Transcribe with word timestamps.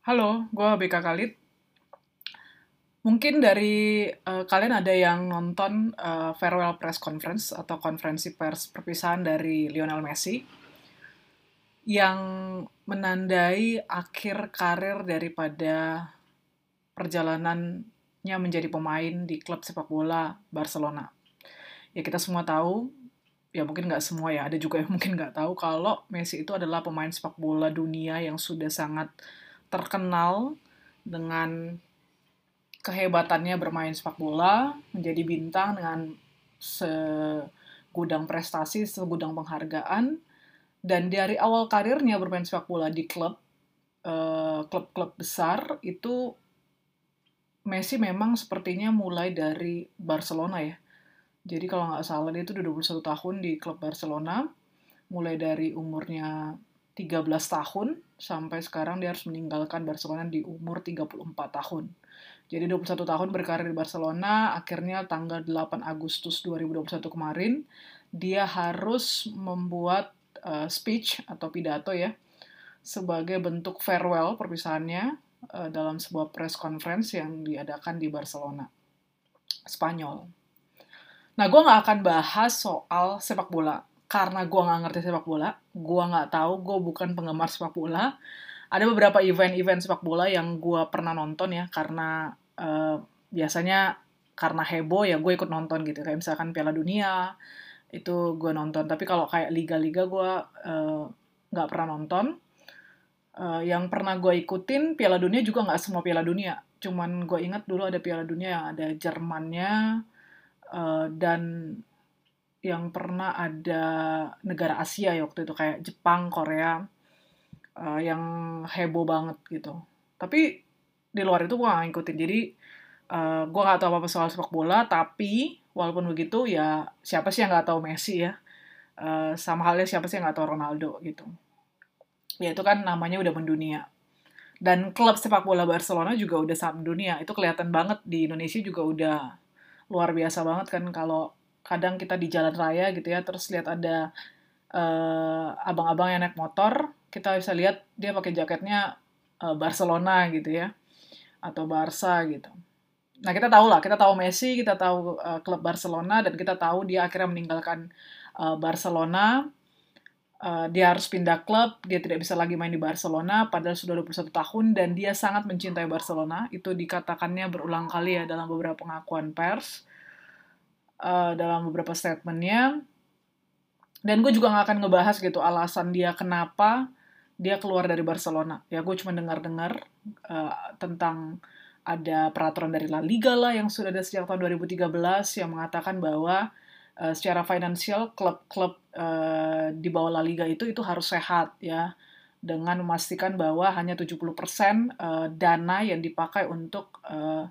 Halo, 0.00 0.48
gue 0.56 0.64
BK 0.80 0.96
Khalid. 1.04 1.36
Mungkin 3.04 3.36
dari 3.36 4.08
uh, 4.08 4.48
kalian 4.48 4.80
ada 4.80 4.96
yang 4.96 5.28
nonton 5.28 5.92
uh, 5.92 6.32
farewell 6.40 6.80
press 6.80 6.96
conference 6.96 7.52
atau 7.52 7.76
konferensi 7.76 8.32
pers 8.32 8.72
perpisahan 8.72 9.20
dari 9.20 9.68
Lionel 9.68 10.00
Messi 10.00 10.40
yang 11.84 12.20
menandai 12.88 13.84
akhir 13.84 14.48
karir 14.56 15.04
daripada 15.04 16.08
perjalanannya 16.96 18.36
menjadi 18.40 18.72
pemain 18.72 19.28
di 19.28 19.36
klub 19.36 19.68
sepak 19.68 19.84
bola 19.84 20.32
Barcelona. 20.48 21.12
Ya 21.92 22.00
kita 22.00 22.16
semua 22.16 22.40
tahu, 22.48 22.88
ya 23.52 23.68
mungkin 23.68 23.84
nggak 23.84 24.00
semua 24.00 24.32
ya, 24.32 24.48
ada 24.48 24.56
juga 24.56 24.80
yang 24.80 24.88
mungkin 24.96 25.12
nggak 25.12 25.36
tahu 25.36 25.52
kalau 25.60 26.08
Messi 26.08 26.40
itu 26.40 26.56
adalah 26.56 26.80
pemain 26.80 27.12
sepak 27.12 27.36
bola 27.36 27.68
dunia 27.68 28.16
yang 28.24 28.40
sudah 28.40 28.72
sangat 28.72 29.12
terkenal 29.70 30.58
dengan 31.06 31.78
kehebatannya 32.80 33.56
bermain 33.60 33.94
sepak 33.94 34.16
bola, 34.16 34.74
menjadi 34.92 35.22
bintang 35.24 35.78
dengan 35.78 36.12
segudang 36.60 38.24
prestasi, 38.24 38.84
segudang 38.88 39.36
penghargaan, 39.36 40.20
dan 40.80 41.02
dari 41.12 41.36
awal 41.36 41.68
karirnya 41.68 42.16
bermain 42.16 42.44
sepak 42.44 42.66
bola 42.68 42.88
di 42.88 43.04
klub, 43.04 43.36
eh, 44.04 44.60
klub-klub 44.68 45.16
besar, 45.16 45.80
itu 45.84 46.34
Messi 47.60 48.00
memang 48.00 48.40
sepertinya 48.40 48.88
mulai 48.88 49.36
dari 49.36 49.84
Barcelona 50.00 50.64
ya. 50.64 50.80
Jadi 51.44 51.68
kalau 51.68 51.92
nggak 51.92 52.04
salah 52.08 52.32
dia 52.32 52.40
itu 52.40 52.56
udah 52.56 52.64
21 52.64 53.04
tahun 53.04 53.34
di 53.44 53.52
klub 53.60 53.76
Barcelona, 53.76 54.48
mulai 55.12 55.36
dari 55.36 55.76
umurnya 55.76 56.56
13 56.96 57.28
tahun 57.52 58.00
sampai 58.20 58.60
sekarang 58.60 59.00
dia 59.00 59.16
harus 59.16 59.24
meninggalkan 59.24 59.88
Barcelona 59.88 60.28
di 60.28 60.44
umur 60.44 60.84
34 60.84 61.32
tahun. 61.32 61.88
Jadi 62.52 62.68
21 62.68 63.08
tahun 63.08 63.28
berkarir 63.32 63.64
di 63.64 63.74
Barcelona, 63.74 64.52
akhirnya 64.52 65.08
tanggal 65.08 65.40
8 65.42 65.80
Agustus 65.80 66.44
2021 66.44 67.00
kemarin 67.08 67.64
dia 68.12 68.44
harus 68.44 69.30
membuat 69.32 70.12
uh, 70.42 70.66
speech 70.66 71.22
atau 71.30 71.48
pidato 71.48 71.94
ya 71.94 72.12
sebagai 72.82 73.38
bentuk 73.38 73.78
farewell 73.78 74.34
perpisahannya 74.34 75.14
uh, 75.54 75.68
dalam 75.70 76.02
sebuah 76.02 76.34
press 76.34 76.58
conference 76.58 77.14
yang 77.14 77.46
diadakan 77.46 78.02
di 78.02 78.10
Barcelona, 78.10 78.66
Spanyol. 79.64 80.26
Nah, 81.38 81.46
gue 81.48 81.60
nggak 81.62 81.80
akan 81.86 81.98
bahas 82.04 82.52
soal 82.52 83.22
sepak 83.22 83.48
bola 83.48 83.89
karena 84.10 84.42
gue 84.42 84.58
nggak 84.58 84.80
ngerti 84.82 85.00
sepak 85.06 85.22
bola, 85.22 85.54
gue 85.70 86.02
nggak 86.02 86.34
tahu, 86.34 86.52
gue 86.66 86.78
bukan 86.82 87.14
penggemar 87.14 87.46
sepak 87.46 87.70
bola. 87.78 88.18
Ada 88.66 88.84
beberapa 88.90 89.22
event-event 89.22 89.86
sepak 89.86 90.02
bola 90.02 90.26
yang 90.26 90.58
gue 90.58 90.82
pernah 90.90 91.14
nonton 91.14 91.54
ya, 91.54 91.70
karena 91.70 92.34
uh, 92.58 92.98
biasanya 93.30 94.02
karena 94.34 94.66
heboh 94.66 95.06
ya 95.06 95.22
gue 95.22 95.32
ikut 95.38 95.46
nonton 95.46 95.86
gitu. 95.86 96.02
Kayak 96.02 96.26
misalkan 96.26 96.50
Piala 96.50 96.74
Dunia, 96.74 97.38
itu 97.94 98.34
gue 98.34 98.50
nonton. 98.50 98.90
Tapi 98.90 99.06
kalau 99.06 99.30
kayak 99.30 99.54
liga-liga 99.54 100.10
gue 100.10 100.30
uh, 100.66 101.06
nggak 101.54 101.68
pernah 101.70 101.86
nonton. 101.94 102.34
Uh, 103.30 103.62
yang 103.62 103.86
pernah 103.86 104.18
gue 104.18 104.42
ikutin 104.42 104.98
Piala 104.98 105.22
Dunia 105.22 105.38
juga 105.46 105.62
nggak 105.70 105.78
semua 105.78 106.02
Piala 106.02 106.26
Dunia. 106.26 106.58
Cuman 106.82 107.30
gue 107.30 107.46
ingat 107.46 107.62
dulu 107.70 107.86
ada 107.86 108.02
Piala 108.02 108.26
Dunia 108.26 108.58
yang 108.58 108.64
ada 108.74 108.90
Jermannya 108.90 110.02
uh, 110.74 111.06
dan 111.14 111.74
yang 112.60 112.92
pernah 112.92 113.32
ada 113.32 113.84
negara 114.44 114.76
Asia 114.76 115.16
ya 115.16 115.24
waktu 115.24 115.48
itu 115.48 115.54
kayak 115.56 115.80
Jepang, 115.80 116.28
Korea 116.28 116.84
uh, 117.80 118.00
yang 118.00 118.22
heboh 118.68 119.08
banget 119.08 119.40
gitu. 119.48 119.80
Tapi 120.20 120.60
di 121.10 121.22
luar 121.24 121.48
itu 121.48 121.56
gue 121.56 121.64
gak 121.64 121.88
ngikutin. 121.88 122.16
Jadi 122.20 122.40
uh, 123.10 123.16
eh, 123.16 123.42
gue 123.48 123.62
gak 123.64 123.80
tahu 123.80 123.90
apa-apa 123.96 124.08
soal 124.12 124.28
sepak 124.28 124.52
bola, 124.52 124.84
tapi 124.86 125.58
walaupun 125.72 126.12
begitu 126.12 126.44
ya 126.44 126.84
siapa 127.00 127.32
sih 127.32 127.42
yang 127.42 127.50
gak 127.50 127.72
tahu 127.72 127.80
Messi 127.80 128.22
ya. 128.22 128.36
Uh, 129.00 129.32
sama 129.32 129.64
halnya 129.64 129.88
siapa 129.88 130.04
sih 130.04 130.20
yang 130.20 130.28
gak 130.28 130.36
tahu 130.36 130.52
Ronaldo 130.52 131.00
gitu. 131.00 131.24
Ya 132.36 132.52
itu 132.52 132.60
kan 132.60 132.84
namanya 132.84 133.16
udah 133.24 133.32
mendunia. 133.32 133.88
Dan 134.60 134.92
klub 134.92 135.16
sepak 135.16 135.48
bola 135.48 135.64
Barcelona 135.64 136.12
juga 136.12 136.36
udah 136.36 136.52
sangat 136.52 136.84
mendunia. 136.84 137.16
Itu 137.24 137.32
kelihatan 137.32 137.72
banget 137.72 138.04
di 138.04 138.28
Indonesia 138.28 138.60
juga 138.60 138.84
udah 138.84 139.18
luar 139.88 140.12
biasa 140.12 140.44
banget 140.44 140.68
kan 140.68 140.84
kalau 140.92 141.32
kadang 141.62 142.00
kita 142.00 142.16
di 142.16 142.26
jalan 142.26 142.54
raya 142.56 142.90
gitu 142.90 143.12
ya 143.12 143.20
terus 143.22 143.48
lihat 143.52 143.68
ada 143.68 144.10
uh, 144.74 145.54
abang-abang 145.66 146.08
yang 146.10 146.20
naik 146.24 146.36
motor 146.38 146.94
kita 147.10 147.36
bisa 147.38 147.52
lihat 147.52 147.82
dia 147.98 148.14
pakai 148.14 148.32
jaketnya 148.32 148.96
uh, 149.42 149.54
Barcelona 149.58 150.30
gitu 150.30 150.54
ya 150.54 150.70
atau 151.42 151.64
Barca 151.66 152.22
gitu. 152.28 152.50
Nah 153.20 153.32
kita 153.36 153.52
tahu 153.52 153.66
lah 153.68 153.80
kita 153.82 153.96
tahu 153.98 154.12
Messi 154.16 154.56
kita 154.56 154.78
tahu 154.78 155.18
uh, 155.20 155.40
klub 155.42 155.60
Barcelona 155.60 156.22
dan 156.24 156.36
kita 156.38 156.56
tahu 156.56 156.86
dia 156.86 157.04
akhirnya 157.08 157.28
meninggalkan 157.28 157.90
uh, 158.38 158.56
Barcelona. 158.56 159.50
Uh, 160.40 160.72
dia 160.72 160.88
harus 160.88 161.04
pindah 161.04 161.44
klub, 161.44 161.76
dia 161.84 162.00
tidak 162.00 162.24
bisa 162.24 162.32
lagi 162.32 162.56
main 162.56 162.72
di 162.72 162.80
Barcelona, 162.80 163.52
padahal 163.52 163.76
sudah 163.76 163.92
21 164.00 164.32
tahun, 164.32 164.72
dan 164.72 164.96
dia 164.96 165.12
sangat 165.12 165.44
mencintai 165.44 165.84
Barcelona. 165.84 166.48
Itu 166.48 166.72
dikatakannya 166.72 167.52
berulang 167.52 167.92
kali 167.92 168.16
ya 168.16 168.24
dalam 168.24 168.48
beberapa 168.48 168.72
pengakuan 168.80 169.36
pers 169.36 169.84
uh, 171.00 171.32
dalam 171.34 171.68
beberapa 171.68 171.96
statementnya. 171.96 172.80
Dan 174.00 174.24
gue 174.24 174.32
juga 174.32 174.48
nggak 174.48 174.64
akan 174.64 174.78
ngebahas 174.80 175.16
gitu 175.20 175.44
alasan 175.44 175.92
dia 175.92 176.16
kenapa 176.16 176.88
dia 177.40 177.56
keluar 177.56 177.88
dari 177.88 178.04
Barcelona. 178.04 178.64
Ya 178.68 178.84
gue 178.84 178.94
cuma 179.00 179.16
dengar-dengar 179.16 179.84
uh, 180.28 180.76
tentang 180.76 181.40
ada 181.84 182.28
peraturan 182.32 182.72
dari 182.72 182.88
La 182.88 183.00
Liga 183.00 183.32
lah 183.32 183.56
yang 183.56 183.72
sudah 183.72 183.88
ada 183.88 184.04
sejak 184.04 184.28
tahun 184.28 184.60
2013 184.60 184.92
yang 185.40 185.56
mengatakan 185.56 185.96
bahwa 186.00 186.52
uh, 187.00 187.12
secara 187.16 187.40
finansial 187.44 188.12
klub-klub 188.12 188.76
uh, 188.92 189.72
di 189.72 189.88
bawah 189.88 190.20
La 190.20 190.22
Liga 190.24 190.44
itu 190.44 190.68
itu 190.68 190.84
harus 190.84 191.08
sehat 191.08 191.56
ya. 191.60 191.96
Dengan 192.40 192.80
memastikan 192.80 193.36
bahwa 193.36 193.68
hanya 193.68 193.92
70% 193.92 194.16
uh, 194.96 195.28
dana 195.28 195.84
yang 195.84 196.00
dipakai 196.00 196.48
untuk 196.48 196.96
uh, 197.04 197.44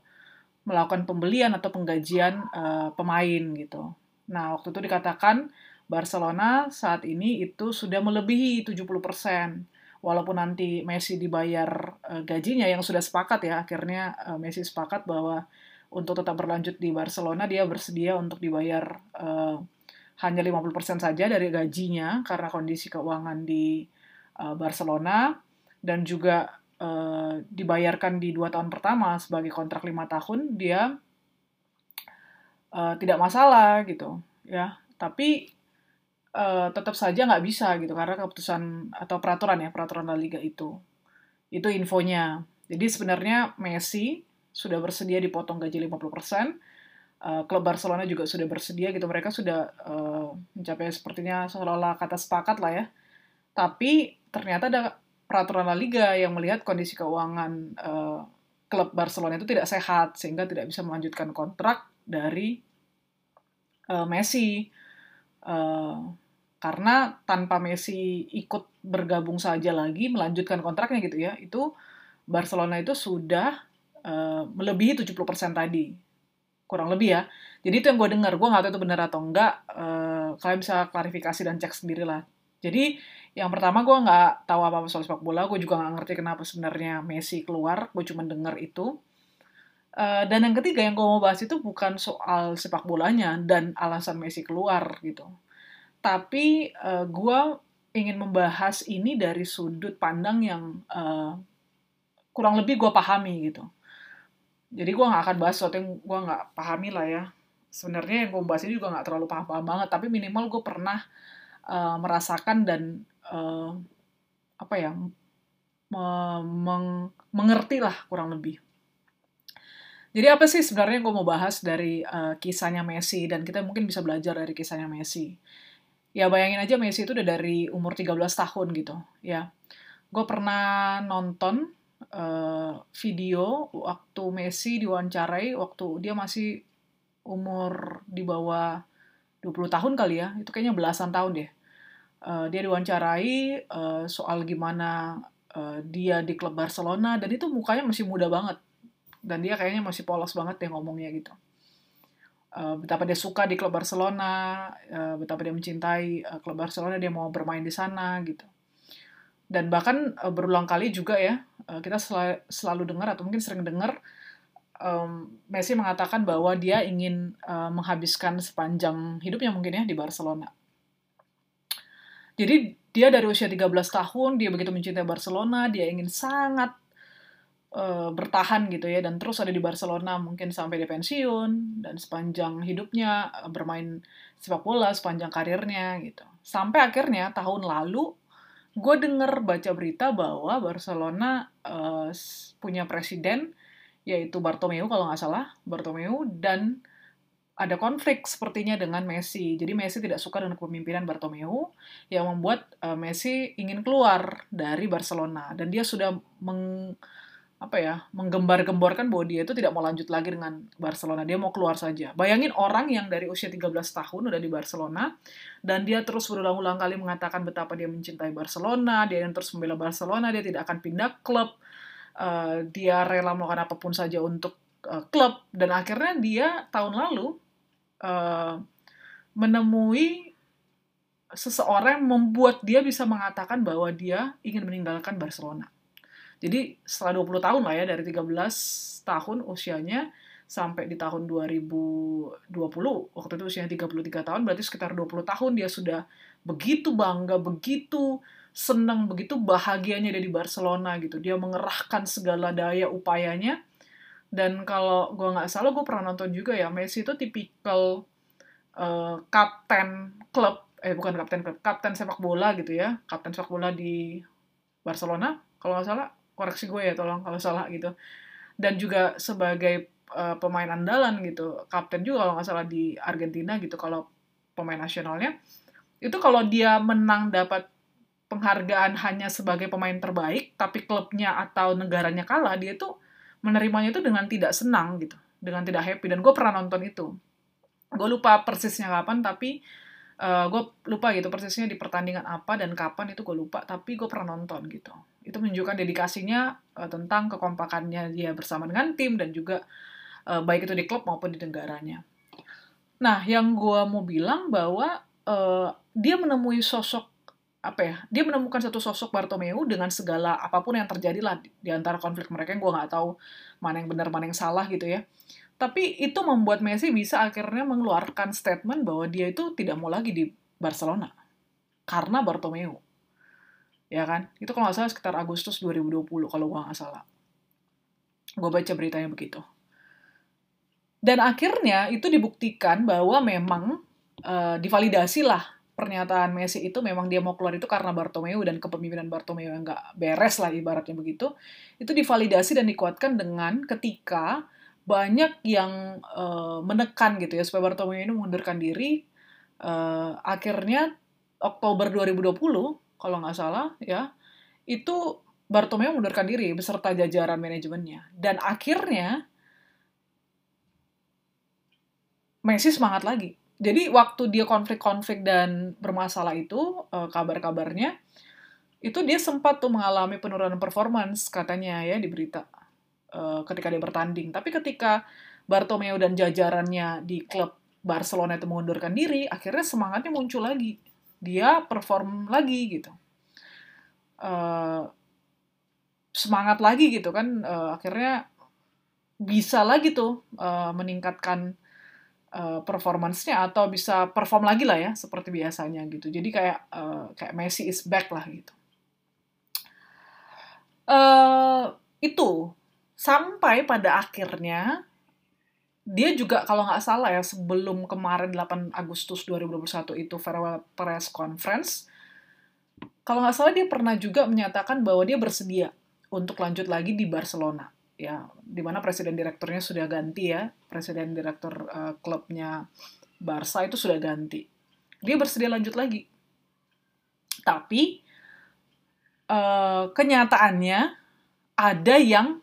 melakukan 0.67 1.07
pembelian 1.07 1.55
atau 1.55 1.71
penggajian 1.71 2.45
uh, 2.51 2.91
pemain 2.93 3.43
gitu. 3.55 3.95
Nah, 4.29 4.55
waktu 4.57 4.69
itu 4.69 4.79
dikatakan 4.85 5.49
Barcelona 5.89 6.69
saat 6.69 7.03
ini 7.07 7.41
itu 7.41 7.73
sudah 7.73 7.99
melebihi 8.03 8.61
70%. 8.67 8.85
Walaupun 9.99 10.39
nanti 10.39 10.79
Messi 10.87 11.19
dibayar 11.19 11.67
uh, 12.07 12.23
gajinya 12.23 12.69
yang 12.69 12.79
sudah 12.79 13.03
sepakat 13.03 13.43
ya, 13.43 13.65
akhirnya 13.65 14.15
uh, 14.29 14.37
Messi 14.37 14.61
sepakat 14.63 15.03
bahwa 15.09 15.43
untuk 15.89 16.21
tetap 16.21 16.37
berlanjut 16.37 16.77
di 16.77 16.93
Barcelona 16.93 17.49
dia 17.49 17.65
bersedia 17.65 18.13
untuk 18.13 18.37
dibayar 18.37 18.85
uh, 19.17 19.57
hanya 20.21 20.41
50% 20.43 21.01
saja 21.01 21.25
dari 21.25 21.49
gajinya 21.49 22.21
karena 22.21 22.47
kondisi 22.51 22.91
keuangan 22.91 23.41
di 23.47 23.87
uh, 24.37 24.53
Barcelona 24.53 25.33
dan 25.81 26.05
juga 26.05 26.58
uh, 26.79 27.43
dibayarkan 27.47 28.17
di 28.17 28.31
dua 28.31 28.49
tahun 28.49 28.71
pertama 28.71 29.19
sebagai 29.19 29.51
kontrak 29.51 29.83
lima 29.85 30.07
tahun 30.07 30.55
dia 30.55 30.95
uh, 32.73 32.95
tidak 32.97 33.17
masalah 33.19 33.83
gitu 33.85 34.19
ya. 34.47 34.79
Tapi 34.99 35.53
uh, 36.35 36.69
tetap 36.73 36.95
saja 36.95 37.27
nggak 37.27 37.43
bisa 37.45 37.75
gitu 37.79 37.93
karena 37.95 38.19
keputusan 38.19 38.93
atau 38.93 39.17
peraturan 39.21 39.61
ya 39.63 39.69
peraturan 39.69 40.07
La 40.09 40.17
Liga 40.17 40.39
itu. 40.41 40.77
Itu 41.49 41.67
infonya. 41.69 42.43
Jadi 42.69 42.85
sebenarnya 42.85 43.57
Messi 43.57 44.21
sudah 44.53 44.77
bersedia 44.77 45.17
dipotong 45.17 45.57
gaji 45.57 45.81
50%, 45.89 45.97
uh, 47.25 47.43
klub 47.49 47.63
Barcelona 47.65 48.05
juga 48.05 48.29
sudah 48.29 48.45
bersedia 48.45 48.93
gitu. 48.93 49.05
Mereka 49.09 49.33
sudah 49.33 49.73
uh, 49.89 50.37
mencapai 50.53 50.93
sepertinya 50.93 51.49
seolah-olah 51.49 51.97
kata 51.97 52.17
sepakat 52.19 52.61
lah 52.61 52.71
ya. 52.73 52.85
Tapi 53.57 54.13
ternyata 54.29 54.69
ada 54.69 55.01
peraturan 55.29 55.69
La 55.69 55.77
Liga 55.77 56.17
yang 56.17 56.33
melihat 56.33 56.65
kondisi 56.65 56.97
keuangan 56.97 57.77
uh, 57.77 58.25
klub 58.65 58.89
Barcelona 58.97 59.37
itu 59.37 59.45
tidak 59.45 59.69
sehat 59.69 60.17
sehingga 60.17 60.49
tidak 60.49 60.65
bisa 60.65 60.81
melanjutkan 60.81 61.29
kontrak 61.29 61.85
dari 62.01 62.57
uh, 63.93 64.09
Messi. 64.09 64.65
Uh, 65.45 66.17
karena 66.57 67.21
tanpa 67.29 67.61
Messi 67.61 68.25
ikut 68.33 68.81
bergabung 68.83 69.37
saja 69.37 69.71
lagi 69.71 70.11
melanjutkan 70.11 70.59
kontraknya 70.59 70.99
gitu 70.99 71.15
ya 71.15 71.39
itu 71.39 71.71
Barcelona 72.27 72.81
itu 72.81 72.91
sudah 72.97 73.53
uh, 74.01 74.49
melebihi 74.49 75.05
70% 75.05 75.13
tadi. 75.53 75.93
Kurang 76.65 76.89
lebih 76.89 77.13
ya. 77.13 77.21
Jadi 77.61 77.75
itu 77.81 77.85
yang 77.85 78.01
gue 78.01 78.09
dengar. 78.17 78.33
Gue 78.33 78.49
nggak 78.49 78.65
tahu 78.65 78.71
itu 78.73 78.81
benar 78.81 78.99
atau 79.05 79.21
enggak. 79.21 79.61
Uh, 79.69 80.33
kalian 80.41 80.59
bisa 80.61 80.89
klarifikasi 80.89 81.41
dan 81.45 81.61
cek 81.61 81.73
sendiri 81.73 82.01
lah 82.01 82.25
jadi 82.59 82.99
yang 83.37 83.49
pertama 83.53 83.85
gue 83.85 83.93
nggak 83.93 84.49
tahu 84.49 84.61
apa-apa 84.65 84.87
soal 84.89 85.05
sepak 85.05 85.21
bola, 85.21 85.45
gue 85.45 85.61
juga 85.61 85.77
nggak 85.79 85.93
ngerti 86.01 86.13
kenapa 86.17 86.41
sebenarnya 86.41 87.05
Messi 87.05 87.45
keluar, 87.45 87.93
gue 87.93 88.03
cuma 88.05 88.25
denger 88.25 88.57
itu. 88.57 88.97
Uh, 89.89 90.23
dan 90.29 90.45
yang 90.45 90.55
ketiga 90.55 90.85
yang 90.85 90.93
gue 90.93 91.03
mau 91.03 91.19
bahas 91.19 91.41
itu 91.41 91.59
bukan 91.59 91.97
soal 91.97 92.53
sepak 92.53 92.85
bolanya 92.85 93.35
dan 93.41 93.73
alasan 93.75 94.21
Messi 94.21 94.45
keluar 94.45 95.01
gitu. 95.01 95.25
Tapi 95.99 96.71
uh, 96.77 97.05
gue 97.09 97.39
ingin 97.97 98.21
membahas 98.21 98.85
ini 98.85 99.17
dari 99.17 99.43
sudut 99.43 99.97
pandang 99.97 100.45
yang 100.45 100.63
uh, 100.93 101.33
kurang 102.29 102.55
lebih 102.61 102.77
gue 102.77 102.91
pahami 102.93 103.49
gitu. 103.49 103.65
Jadi 104.69 104.91
gue 104.93 105.05
nggak 105.05 105.23
akan 105.25 105.37
bahas 105.41 105.57
sesuatu 105.57 105.81
yang 105.81 105.97
gue 105.97 106.19
nggak 106.29 106.43
pahami 106.53 106.89
lah 106.93 107.05
ya. 107.09 107.23
Sebenarnya 107.73 108.25
yang 108.25 108.29
gue 108.37 108.41
bahas 108.45 108.63
ini 108.65 108.77
juga 108.77 108.93
nggak 108.93 109.05
terlalu 109.05 109.25
paham-paham 109.25 109.65
banget, 109.65 109.87
tapi 109.89 110.05
minimal 110.09 110.45
gue 110.49 110.61
pernah 110.61 111.01
uh, 111.65 111.97
merasakan 111.97 112.65
dan 112.65 112.81
uh, 113.29 113.77
apa 114.59 114.75
ya 114.75 114.91
meng 115.89 117.09
mengerti 117.33 117.81
lah 117.81 117.95
kurang 118.09 118.33
lebih. 118.33 118.61
Jadi 120.09 120.25
apa 120.25 120.49
sih 120.49 120.65
sebenarnya 120.65 120.97
yang 121.01 121.05
gue 121.05 121.15
mau 121.21 121.27
bahas 121.27 121.61
dari 121.61 122.01
uh, 122.01 122.33
kisahnya 122.41 122.81
Messi 122.81 123.29
dan 123.29 123.45
kita 123.45 123.61
mungkin 123.61 123.85
bisa 123.85 124.01
belajar 124.01 124.33
dari 124.33 124.57
kisahnya 124.57 124.89
Messi. 124.89 125.37
Ya 126.17 126.25
bayangin 126.33 126.57
aja 126.57 126.81
Messi 126.81 127.05
itu 127.05 127.13
udah 127.13 127.25
dari 127.37 127.69
umur 127.69 127.93
13 127.93 128.17
tahun 128.17 128.67
gitu 128.73 128.97
ya. 129.21 129.53
Gue 130.09 130.25
pernah 130.25 130.97
nonton 131.05 131.69
uh, 132.09 132.81
video 132.97 133.69
waktu 133.69 134.23
Messi 134.33 134.81
diwawancarai 134.81 135.53
waktu 135.53 135.85
dia 136.01 136.17
masih 136.17 136.65
umur 137.21 138.01
di 138.09 138.25
bawah 138.25 138.81
20 139.45 139.69
tahun 139.69 139.93
kali 139.93 140.15
ya. 140.25 140.33
Itu 140.41 140.49
kayaknya 140.49 140.73
belasan 140.73 141.13
tahun 141.13 141.45
deh. 141.45 141.49
Uh, 142.19 142.51
dia 142.51 142.59
diwawancarai 142.67 143.63
uh, 143.71 144.03
soal 144.03 144.43
gimana 144.43 145.15
uh, 145.55 145.79
dia 145.87 146.19
di 146.19 146.35
klub 146.35 146.51
Barcelona 146.51 147.15
dan 147.15 147.31
itu 147.31 147.47
mukanya 147.47 147.87
masih 147.87 148.03
muda 148.03 148.27
banget. 148.27 148.59
Dan 149.19 149.43
dia 149.43 149.55
kayaknya 149.55 149.83
masih 149.83 150.03
polos 150.03 150.35
banget 150.35 150.59
ya 150.59 150.67
ngomongnya 150.71 151.09
gitu. 151.15 151.31
Uh, 152.49 152.75
betapa 152.81 153.05
dia 153.05 153.15
suka 153.15 153.45
di 153.45 153.55
klub 153.55 153.71
Barcelona 153.71 154.67
uh, 154.89 155.15
betapa 155.21 155.45
dia 155.47 155.53
mencintai 155.53 156.25
uh, 156.25 156.39
klub 156.41 156.57
Barcelona 156.57 156.97
dia 156.99 157.13
mau 157.13 157.31
bermain 157.31 157.63
di 157.63 157.71
sana 157.71 158.19
gitu. 158.27 158.43
Dan 159.49 159.71
bahkan 159.71 160.11
uh, 160.19 160.33
berulang 160.33 160.67
kali 160.67 160.91
juga 160.91 161.15
ya 161.15 161.39
uh, 161.71 161.79
kita 161.79 162.01
sel 162.01 162.43
selalu 162.51 162.89
dengar 162.89 163.15
atau 163.15 163.23
mungkin 163.23 163.39
sering 163.39 163.63
dengar 163.63 164.01
um, 164.81 165.39
Messi 165.51 165.75
mengatakan 165.75 166.23
bahwa 166.23 166.55
dia 166.55 166.81
ingin 166.81 167.35
uh, 167.45 167.69
menghabiskan 167.69 168.39
sepanjang 168.39 169.19
hidupnya 169.21 169.53
mungkin 169.53 169.75
ya 169.75 169.83
di 169.85 169.93
Barcelona 169.93 170.49
jadi 172.39 172.79
dia 172.95 173.11
dari 173.11 173.27
usia 173.27 173.51
13 173.51 173.67
tahun, 173.67 174.39
dia 174.39 174.47
begitu 174.47 174.71
mencintai 174.71 175.03
Barcelona, 175.03 175.67
dia 175.67 175.85
ingin 175.91 176.07
sangat 176.07 176.71
uh, 177.75 178.09
bertahan 178.15 178.71
gitu 178.71 178.87
ya, 178.87 179.03
dan 179.03 179.19
terus 179.19 179.43
ada 179.43 179.51
di 179.51 179.59
Barcelona 179.59 180.17
mungkin 180.17 180.49
sampai 180.49 180.79
dia 180.79 180.89
pensiun, 180.89 181.83
dan 181.83 181.99
sepanjang 181.99 182.63
hidupnya 182.63 183.29
uh, 183.43 183.51
bermain 183.51 184.01
sepak 184.39 184.63
bola, 184.63 184.95
sepanjang 184.95 185.29
karirnya 185.29 185.99
gitu. 185.99 186.23
Sampai 186.41 186.87
akhirnya 186.87 187.29
tahun 187.35 187.67
lalu, 187.67 188.15
gue 188.73 188.95
denger 188.95 189.43
baca 189.43 189.71
berita 189.75 190.15
bahwa 190.15 190.63
Barcelona 190.63 191.51
uh, 191.67 192.09
punya 192.57 192.87
presiden, 192.87 193.51
yaitu 194.07 194.41
Bartomeu 194.41 194.89
kalau 194.89 195.11
nggak 195.11 195.21
salah, 195.21 195.53
Bartomeu, 195.67 196.25
dan 196.25 196.81
ada 197.59 197.75
konflik 197.75 198.23
sepertinya 198.23 198.79
dengan 198.79 199.03
Messi. 199.03 199.59
Jadi 199.59 199.75
Messi 199.75 199.99
tidak 199.99 200.23
suka 200.23 200.39
dengan 200.39 200.55
kepemimpinan 200.55 201.03
Bartomeu 201.03 201.75
yang 202.07 202.31
membuat 202.31 202.71
uh, 202.79 202.95
Messi 202.95 203.51
ingin 203.59 203.83
keluar 203.83 204.47
dari 204.47 204.87
Barcelona. 204.87 205.51
Dan 205.51 205.67
dia 205.67 205.83
sudah 205.83 206.15
meng 206.39 206.95
apa 207.59 207.75
ya 207.75 208.07
menggembar-gemborkan 208.15 209.11
bahwa 209.11 209.27
dia 209.27 209.43
itu 209.43 209.51
tidak 209.51 209.75
mau 209.75 209.83
lanjut 209.83 210.07
lagi 210.07 210.31
dengan 210.31 210.63
Barcelona. 210.79 211.27
Dia 211.27 211.35
mau 211.35 211.51
keluar 211.51 211.75
saja. 211.75 212.15
Bayangin 212.15 212.55
orang 212.55 212.87
yang 212.87 213.11
dari 213.11 213.27
usia 213.27 213.51
13 213.51 213.75
tahun 213.75 214.31
udah 214.31 214.39
di 214.39 214.47
Barcelona 214.47 215.11
dan 215.59 215.83
dia 215.83 215.99
terus 216.07 216.31
berulang-ulang 216.31 216.79
kali 216.79 216.95
mengatakan 216.95 217.43
betapa 217.43 217.75
dia 217.75 217.91
mencintai 217.91 218.31
Barcelona 218.31 219.03
dia 219.11 219.27
yang 219.27 219.35
terus 219.35 219.51
membela 219.51 219.75
Barcelona 219.75 220.31
dia 220.31 220.39
tidak 220.39 220.63
akan 220.63 220.79
pindah 220.79 221.19
klub 221.19 221.59
uh, 222.15 222.63
dia 222.63 223.03
rela 223.03 223.35
melakukan 223.35 223.67
apa 223.67 223.75
pun 223.75 223.91
saja 223.91 224.23
untuk 224.23 224.55
uh, 224.87 225.03
klub. 225.11 225.43
Dan 225.51 225.75
akhirnya 225.75 226.15
dia 226.15 226.47
tahun 226.71 226.95
lalu 226.95 227.48
uh, 228.03 228.59
menemui 229.35 230.35
seseorang 231.29 232.01
yang 232.01 232.05
membuat 232.09 232.65
dia 232.65 232.81
bisa 232.81 233.05
mengatakan 233.05 233.61
bahwa 233.61 233.85
dia 233.93 234.33
ingin 234.41 234.65
meninggalkan 234.65 235.15
Barcelona. 235.21 235.69
Jadi 236.39 236.79
setelah 236.87 237.19
20 237.21 237.43
tahun 237.43 237.61
lah 237.67 237.73
ya, 237.75 237.85
dari 237.85 238.03
13 238.07 239.05
tahun 239.05 239.37
usianya 239.45 240.09
sampai 240.49 240.89
di 240.89 240.97
tahun 240.97 241.29
2020, 241.29 242.49
waktu 243.13 243.31
itu 243.37 243.43
usianya 243.45 243.69
33 243.69 244.25
tahun, 244.25 244.41
berarti 244.47 244.63
sekitar 244.65 244.97
20 244.97 245.21
tahun 245.21 245.51
dia 245.53 245.69
sudah 245.69 246.09
begitu 246.41 246.95
bangga, 246.95 247.37
begitu 247.37 248.17
senang, 248.49 249.05
begitu 249.05 249.37
bahagianya 249.37 250.09
dia 250.15 250.23
di 250.23 250.31
Barcelona 250.31 250.97
gitu. 250.97 251.21
Dia 251.21 251.37
mengerahkan 251.37 252.09
segala 252.09 252.49
daya 252.49 252.89
upayanya 252.89 253.61
dan 254.29 254.61
kalau 254.65 255.17
gue 255.17 255.29
nggak 255.33 255.49
salah 255.49 255.73
gue 255.73 255.81
pernah 255.81 256.13
nonton 256.13 256.29
juga 256.29 256.53
ya 256.53 256.69
Messi 256.69 257.01
itu 257.01 257.17
tipikal 257.17 258.05
uh, 258.77 259.15
kapten 259.33 260.17
klub 260.29 260.69
eh 260.79 260.93
bukan 260.93 261.17
kapten 261.17 261.41
klub 261.41 261.57
kapten 261.59 261.97
sepak 261.97 262.21
bola 262.21 262.53
gitu 262.53 262.77
ya 262.77 263.01
kapten 263.09 263.33
sepak 263.33 263.49
bola 263.49 263.73
di 263.73 264.21
Barcelona 264.85 265.37
kalau 265.59 265.75
nggak 265.75 265.87
salah 265.87 266.07
koreksi 266.39 266.71
gue 266.71 266.81
ya 266.87 266.95
tolong 266.95 267.19
kalau 267.19 267.35
salah 267.35 267.67
gitu. 267.67 267.91
Dan 268.55 268.79
juga 268.79 269.19
sebagai 269.19 269.91
uh, 270.15 270.39
pemain 270.39 270.71
andalan 270.71 271.19
gitu 271.27 271.67
kapten 271.67 272.07
juga 272.07 272.23
kalau 272.23 272.33
nggak 272.39 272.47
salah 272.47 272.63
di 272.63 272.95
Argentina 272.95 273.59
gitu 273.59 273.75
kalau 273.75 274.07
pemain 274.55 274.79
nasionalnya. 274.79 275.35
Itu 275.99 276.15
kalau 276.23 276.47
dia 276.47 276.79
menang 276.79 277.27
dapat 277.27 277.67
penghargaan 278.31 278.95
hanya 279.03 279.27
sebagai 279.27 279.67
pemain 279.67 279.99
terbaik 279.99 280.55
tapi 280.55 280.87
klubnya 280.87 281.35
atau 281.43 281.73
negaranya 281.75 282.23
kalah 282.23 282.55
dia 282.55 282.77
tuh 282.77 282.98
menerimanya 283.43 283.91
itu 283.91 284.01
dengan 284.03 284.27
tidak 284.27 284.51
senang 284.51 284.99
gitu, 284.99 285.15
dengan 285.39 285.63
tidak 285.63 285.83
happy. 285.83 286.07
Dan 286.11 286.19
gue 286.19 286.33
pernah 286.35 286.59
nonton 286.59 286.81
itu. 286.85 287.05
Gue 287.89 288.07
lupa 288.07 288.45
persisnya 288.45 288.87
kapan, 288.91 289.25
tapi 289.25 289.59
uh, 290.21 290.25
eh, 290.25 290.45
gue 290.51 290.61
lupa 290.91 291.11
gitu 291.15 291.27
persisnya 291.33 291.65
di 291.65 291.79
pertandingan 291.79 292.27
apa 292.27 292.59
dan 292.59 292.71
kapan 292.77 293.11
itu 293.17 293.25
gue 293.25 293.35
lupa. 293.35 293.65
Tapi 293.65 293.97
gue 293.97 294.07
pernah 294.07 294.37
nonton 294.37 294.67
gitu. 294.69 294.93
Itu 295.25 295.41
menunjukkan 295.41 295.75
dedikasinya 295.79 296.53
uh, 296.77 296.89
tentang 296.89 297.27
kekompakannya 297.33 298.13
dia 298.13 298.31
bersama 298.37 298.69
dengan 298.69 298.93
tim 298.93 299.17
dan 299.17 299.33
juga 299.33 299.65
uh, 300.29 300.45
baik 300.45 300.69
itu 300.69 300.73
di 300.77 300.85
klub 300.85 301.03
maupun 301.09 301.33
di 301.33 301.39
negaranya. 301.41 302.05
Nah, 302.99 303.23
yang 303.23 303.55
gue 303.55 303.81
mau 303.87 304.03
bilang 304.03 304.51
bahwa 304.51 305.01
uh, 305.25 305.71
dia 305.95 306.15
menemui 306.19 306.59
sosok 306.61 307.08
apa 307.59 307.81
ya 307.83 307.95
dia 308.07 308.23
menemukan 308.23 308.63
satu 308.63 308.79
sosok 308.79 309.11
Bartomeu 309.11 309.67
dengan 309.67 309.91
segala 309.91 310.39
apa 310.39 310.63
pun 310.63 310.79
yang 310.79 310.87
terjadi 310.87 311.19
lah 311.19 311.43
di, 311.43 311.69
antara 311.75 311.99
konflik 311.99 312.31
mereka 312.31 312.55
yang 312.55 312.63
gue 312.63 312.71
nggak 312.71 312.95
tahu 312.95 313.19
mana 313.59 313.83
yang 313.83 313.91
benar 313.91 314.07
mana 314.07 314.31
yang 314.31 314.37
salah 314.37 314.63
gitu 314.71 314.87
ya. 314.87 315.03
Tapi 315.59 315.99
itu 315.99 316.15
membuat 316.23 316.63
Messi 316.63 316.87
bisa 316.95 317.19
akhirnya 317.19 317.67
mengeluarkan 317.67 318.31
statement 318.31 318.87
bahwa 318.87 319.11
dia 319.11 319.27
itu 319.27 319.51
tidak 319.59 319.75
mau 319.75 319.91
lagi 319.91 320.15
di 320.15 320.31
Barcelona 320.55 321.11
karena 321.83 322.23
Bartomeu. 322.23 322.79
Ya 323.91 324.07
kan? 324.07 324.31
Itu 324.39 324.55
kalau 324.55 324.71
nggak 324.71 324.79
salah 324.79 324.91
sekitar 324.95 325.19
Agustus 325.19 325.59
2020 325.59 326.07
kalau 326.31 326.45
gue 326.47 326.59
nggak 326.63 326.79
salah. 326.79 327.03
Gue 328.39 328.47
baca 328.47 328.71
beritanya 328.71 329.11
begitu. 329.11 329.43
Dan 331.03 331.19
akhirnya 331.19 331.91
itu 331.91 332.07
dibuktikan 332.07 332.87
bahwa 332.87 333.19
memang 333.19 333.83
uh, 334.23 334.55
divalidasi 334.55 335.27
lah 335.27 335.58
pernyataan 335.79 336.35
Messi 336.35 336.67
itu 336.67 336.83
memang 336.83 337.07
dia 337.07 337.23
mau 337.23 337.39
keluar 337.39 337.55
itu 337.55 337.63
karena 337.63 337.95
Bartomeu 337.95 338.43
dan 338.43 338.59
kepemimpinan 338.59 339.07
Bartomeu 339.07 339.47
yang 339.47 339.63
nggak 339.63 339.95
beres 339.95 340.35
lah 340.43 340.51
ibaratnya 340.51 340.91
begitu, 340.91 341.31
itu 341.79 341.95
divalidasi 341.95 342.59
dan 342.59 342.67
dikuatkan 342.67 343.15
dengan 343.15 343.63
ketika 343.63 344.43
banyak 344.83 345.39
yang 345.47 346.03
uh, 346.03 346.59
menekan 346.59 347.15
gitu 347.23 347.39
ya 347.39 347.47
supaya 347.47 347.71
Bartomeu 347.71 347.95
ini 347.95 348.11
mengundurkan 348.11 348.59
diri, 348.59 349.07
uh, 349.63 350.19
akhirnya 350.19 350.99
Oktober 351.39 351.87
2020 351.87 352.35
kalau 352.99 353.17
nggak 353.23 353.37
salah 353.39 353.71
ya 353.79 354.11
itu 354.67 355.23
Bartomeu 355.49 355.95
mengundurkan 355.95 356.29
diri 356.29 356.53
beserta 356.53 356.93
jajaran 356.93 357.41
manajemennya. 357.41 358.13
Dan 358.13 358.37
akhirnya 358.37 359.25
Messi 362.45 362.69
semangat 362.69 363.01
lagi 363.01 363.39
jadi 363.59 363.91
waktu 363.91 364.31
dia 364.31 364.47
konflik-konflik 364.47 365.21
dan 365.27 365.75
bermasalah 365.83 366.31
itu 366.31 366.87
uh, 366.95 367.11
kabar-kabarnya 367.11 367.99
itu 368.79 369.03
dia 369.03 369.19
sempat 369.19 369.59
tuh 369.59 369.67
mengalami 369.67 370.15
penurunan 370.23 370.55
performance 370.55 371.27
katanya 371.27 371.83
ya 371.83 371.99
di 371.99 372.07
berita 372.07 372.47
uh, 373.11 373.43
ketika 373.43 373.67
dia 373.67 373.81
bertanding. 373.83 374.31
Tapi 374.31 374.49
ketika 374.55 375.03
Bartomeu 375.43 375.99
dan 375.99 376.15
jajarannya 376.15 377.03
di 377.03 377.27
klub 377.27 377.59
Barcelona 377.83 378.39
itu 378.39 378.47
mengundurkan 378.47 378.95
diri, 378.95 379.27
akhirnya 379.27 379.67
semangatnya 379.67 380.11
muncul 380.15 380.47
lagi. 380.47 380.79
Dia 381.19 381.59
perform 381.67 382.31
lagi 382.31 382.79
gitu. 382.79 382.91
Uh, 384.19 384.87
semangat 386.15 386.63
lagi 386.63 386.91
gitu 386.91 387.11
kan 387.15 387.43
uh, 387.43 387.79
akhirnya 387.79 388.27
bisa 389.19 389.63
lagi 389.63 389.95
tuh 389.95 390.23
uh, 390.35 390.71
meningkatkan 390.75 391.55
uh, 392.33 392.61
performance-nya 392.61 393.49
atau 393.49 393.69
bisa 393.69 394.09
perform 394.09 394.45
lagi 394.45 394.63
lah 394.65 394.77
ya 394.77 394.91
seperti 394.93 395.33
biasanya 395.33 395.85
gitu. 395.89 396.09
Jadi 396.09 396.29
kayak 396.29 396.59
uh, 396.73 397.13
kayak 397.17 397.33
Messi 397.33 397.69
is 397.69 397.85
back 397.85 398.09
lah 398.13 398.25
gitu. 398.29 398.53
Uh, 400.89 401.77
itu 402.01 402.49
sampai 402.97 403.63
pada 403.63 404.01
akhirnya 404.01 404.89
dia 405.89 406.13
juga 406.13 406.45
kalau 406.45 406.69
nggak 406.69 406.85
salah 406.85 407.09
ya 407.09 407.25
sebelum 407.25 407.89
kemarin 407.89 408.29
8 408.29 408.77
Agustus 408.77 409.25
2021 409.25 410.05
itu 410.05 410.15
farewell 410.21 410.61
press 410.77 411.09
conference 411.09 411.89
kalau 413.01 413.25
nggak 413.25 413.33
salah 413.33 413.53
dia 413.57 413.65
pernah 413.65 413.97
juga 413.97 414.29
menyatakan 414.29 414.85
bahwa 414.85 415.01
dia 415.01 415.17
bersedia 415.17 415.73
untuk 416.13 416.37
lanjut 416.37 416.69
lagi 416.69 416.93
di 416.93 417.09
Barcelona 417.09 417.73
ya 417.99 418.31
di 418.39 418.63
mana 418.63 418.79
presiden 418.79 419.19
direkturnya 419.19 419.59
sudah 419.59 419.85
ganti 419.91 420.31
ya. 420.31 420.47
Presiden 420.71 421.11
direktur 421.11 421.67
uh, 421.67 421.99
klubnya 421.99 422.63
Barca 423.19 423.67
itu 423.67 423.75
sudah 423.75 423.99
ganti. 423.99 424.47
Dia 425.03 425.19
bersedia 425.19 425.51
lanjut 425.51 425.75
lagi. 425.75 426.07
Tapi 427.43 427.99
uh, 429.27 429.91
kenyataannya 429.91 430.79
ada 431.59 431.95
yang 431.99 432.39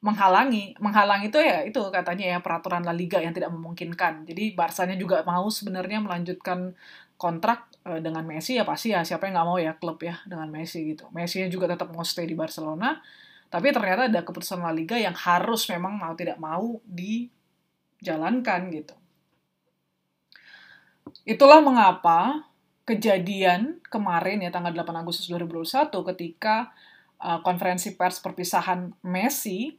menghalangi. 0.00 0.80
Menghalangi 0.80 1.28
itu 1.28 1.36
ya 1.36 1.60
itu 1.60 1.80
katanya 1.92 2.32
ya 2.32 2.38
peraturan 2.40 2.80
La 2.80 2.96
Liga 2.96 3.20
yang 3.20 3.36
tidak 3.36 3.52
memungkinkan. 3.52 4.24
Jadi 4.24 4.56
Barsanya 4.56 4.96
juga 4.96 5.20
mau 5.28 5.52
sebenarnya 5.52 6.00
melanjutkan 6.00 6.72
kontrak 7.20 7.68
uh, 7.84 8.00
dengan 8.00 8.24
Messi 8.24 8.56
ya 8.56 8.64
pasti 8.64 8.96
ya. 8.96 9.04
Siapa 9.04 9.28
yang 9.28 9.36
nggak 9.36 9.48
mau 9.52 9.60
ya 9.60 9.76
klub 9.76 10.00
ya 10.00 10.16
dengan 10.24 10.48
Messi 10.48 10.96
gitu. 10.96 11.12
Messi 11.12 11.44
juga 11.52 11.68
tetap 11.68 11.92
mau 11.92 12.00
stay 12.00 12.24
di 12.24 12.32
Barcelona 12.32 12.96
tapi 13.50 13.74
ternyata 13.74 14.06
ada 14.06 14.22
keputusan 14.22 14.62
La 14.62 14.70
Liga 14.70 14.94
yang 14.96 15.14
harus 15.14 15.66
memang 15.68 15.98
mau 15.98 16.14
tidak 16.14 16.38
mau 16.38 16.78
dijalankan 16.86 18.60
gitu 18.70 18.94
itulah 21.26 21.60
mengapa 21.60 22.46
kejadian 22.88 23.78
kemarin 23.86 24.42
ya 24.42 24.50
tanggal 24.50 24.74
8 24.74 25.02
Agustus 25.02 25.30
2021 25.30 25.90
ketika 26.14 26.74
uh, 27.22 27.38
konferensi 27.44 27.94
pers 27.94 28.18
perpisahan 28.18 28.90
Messi 29.04 29.70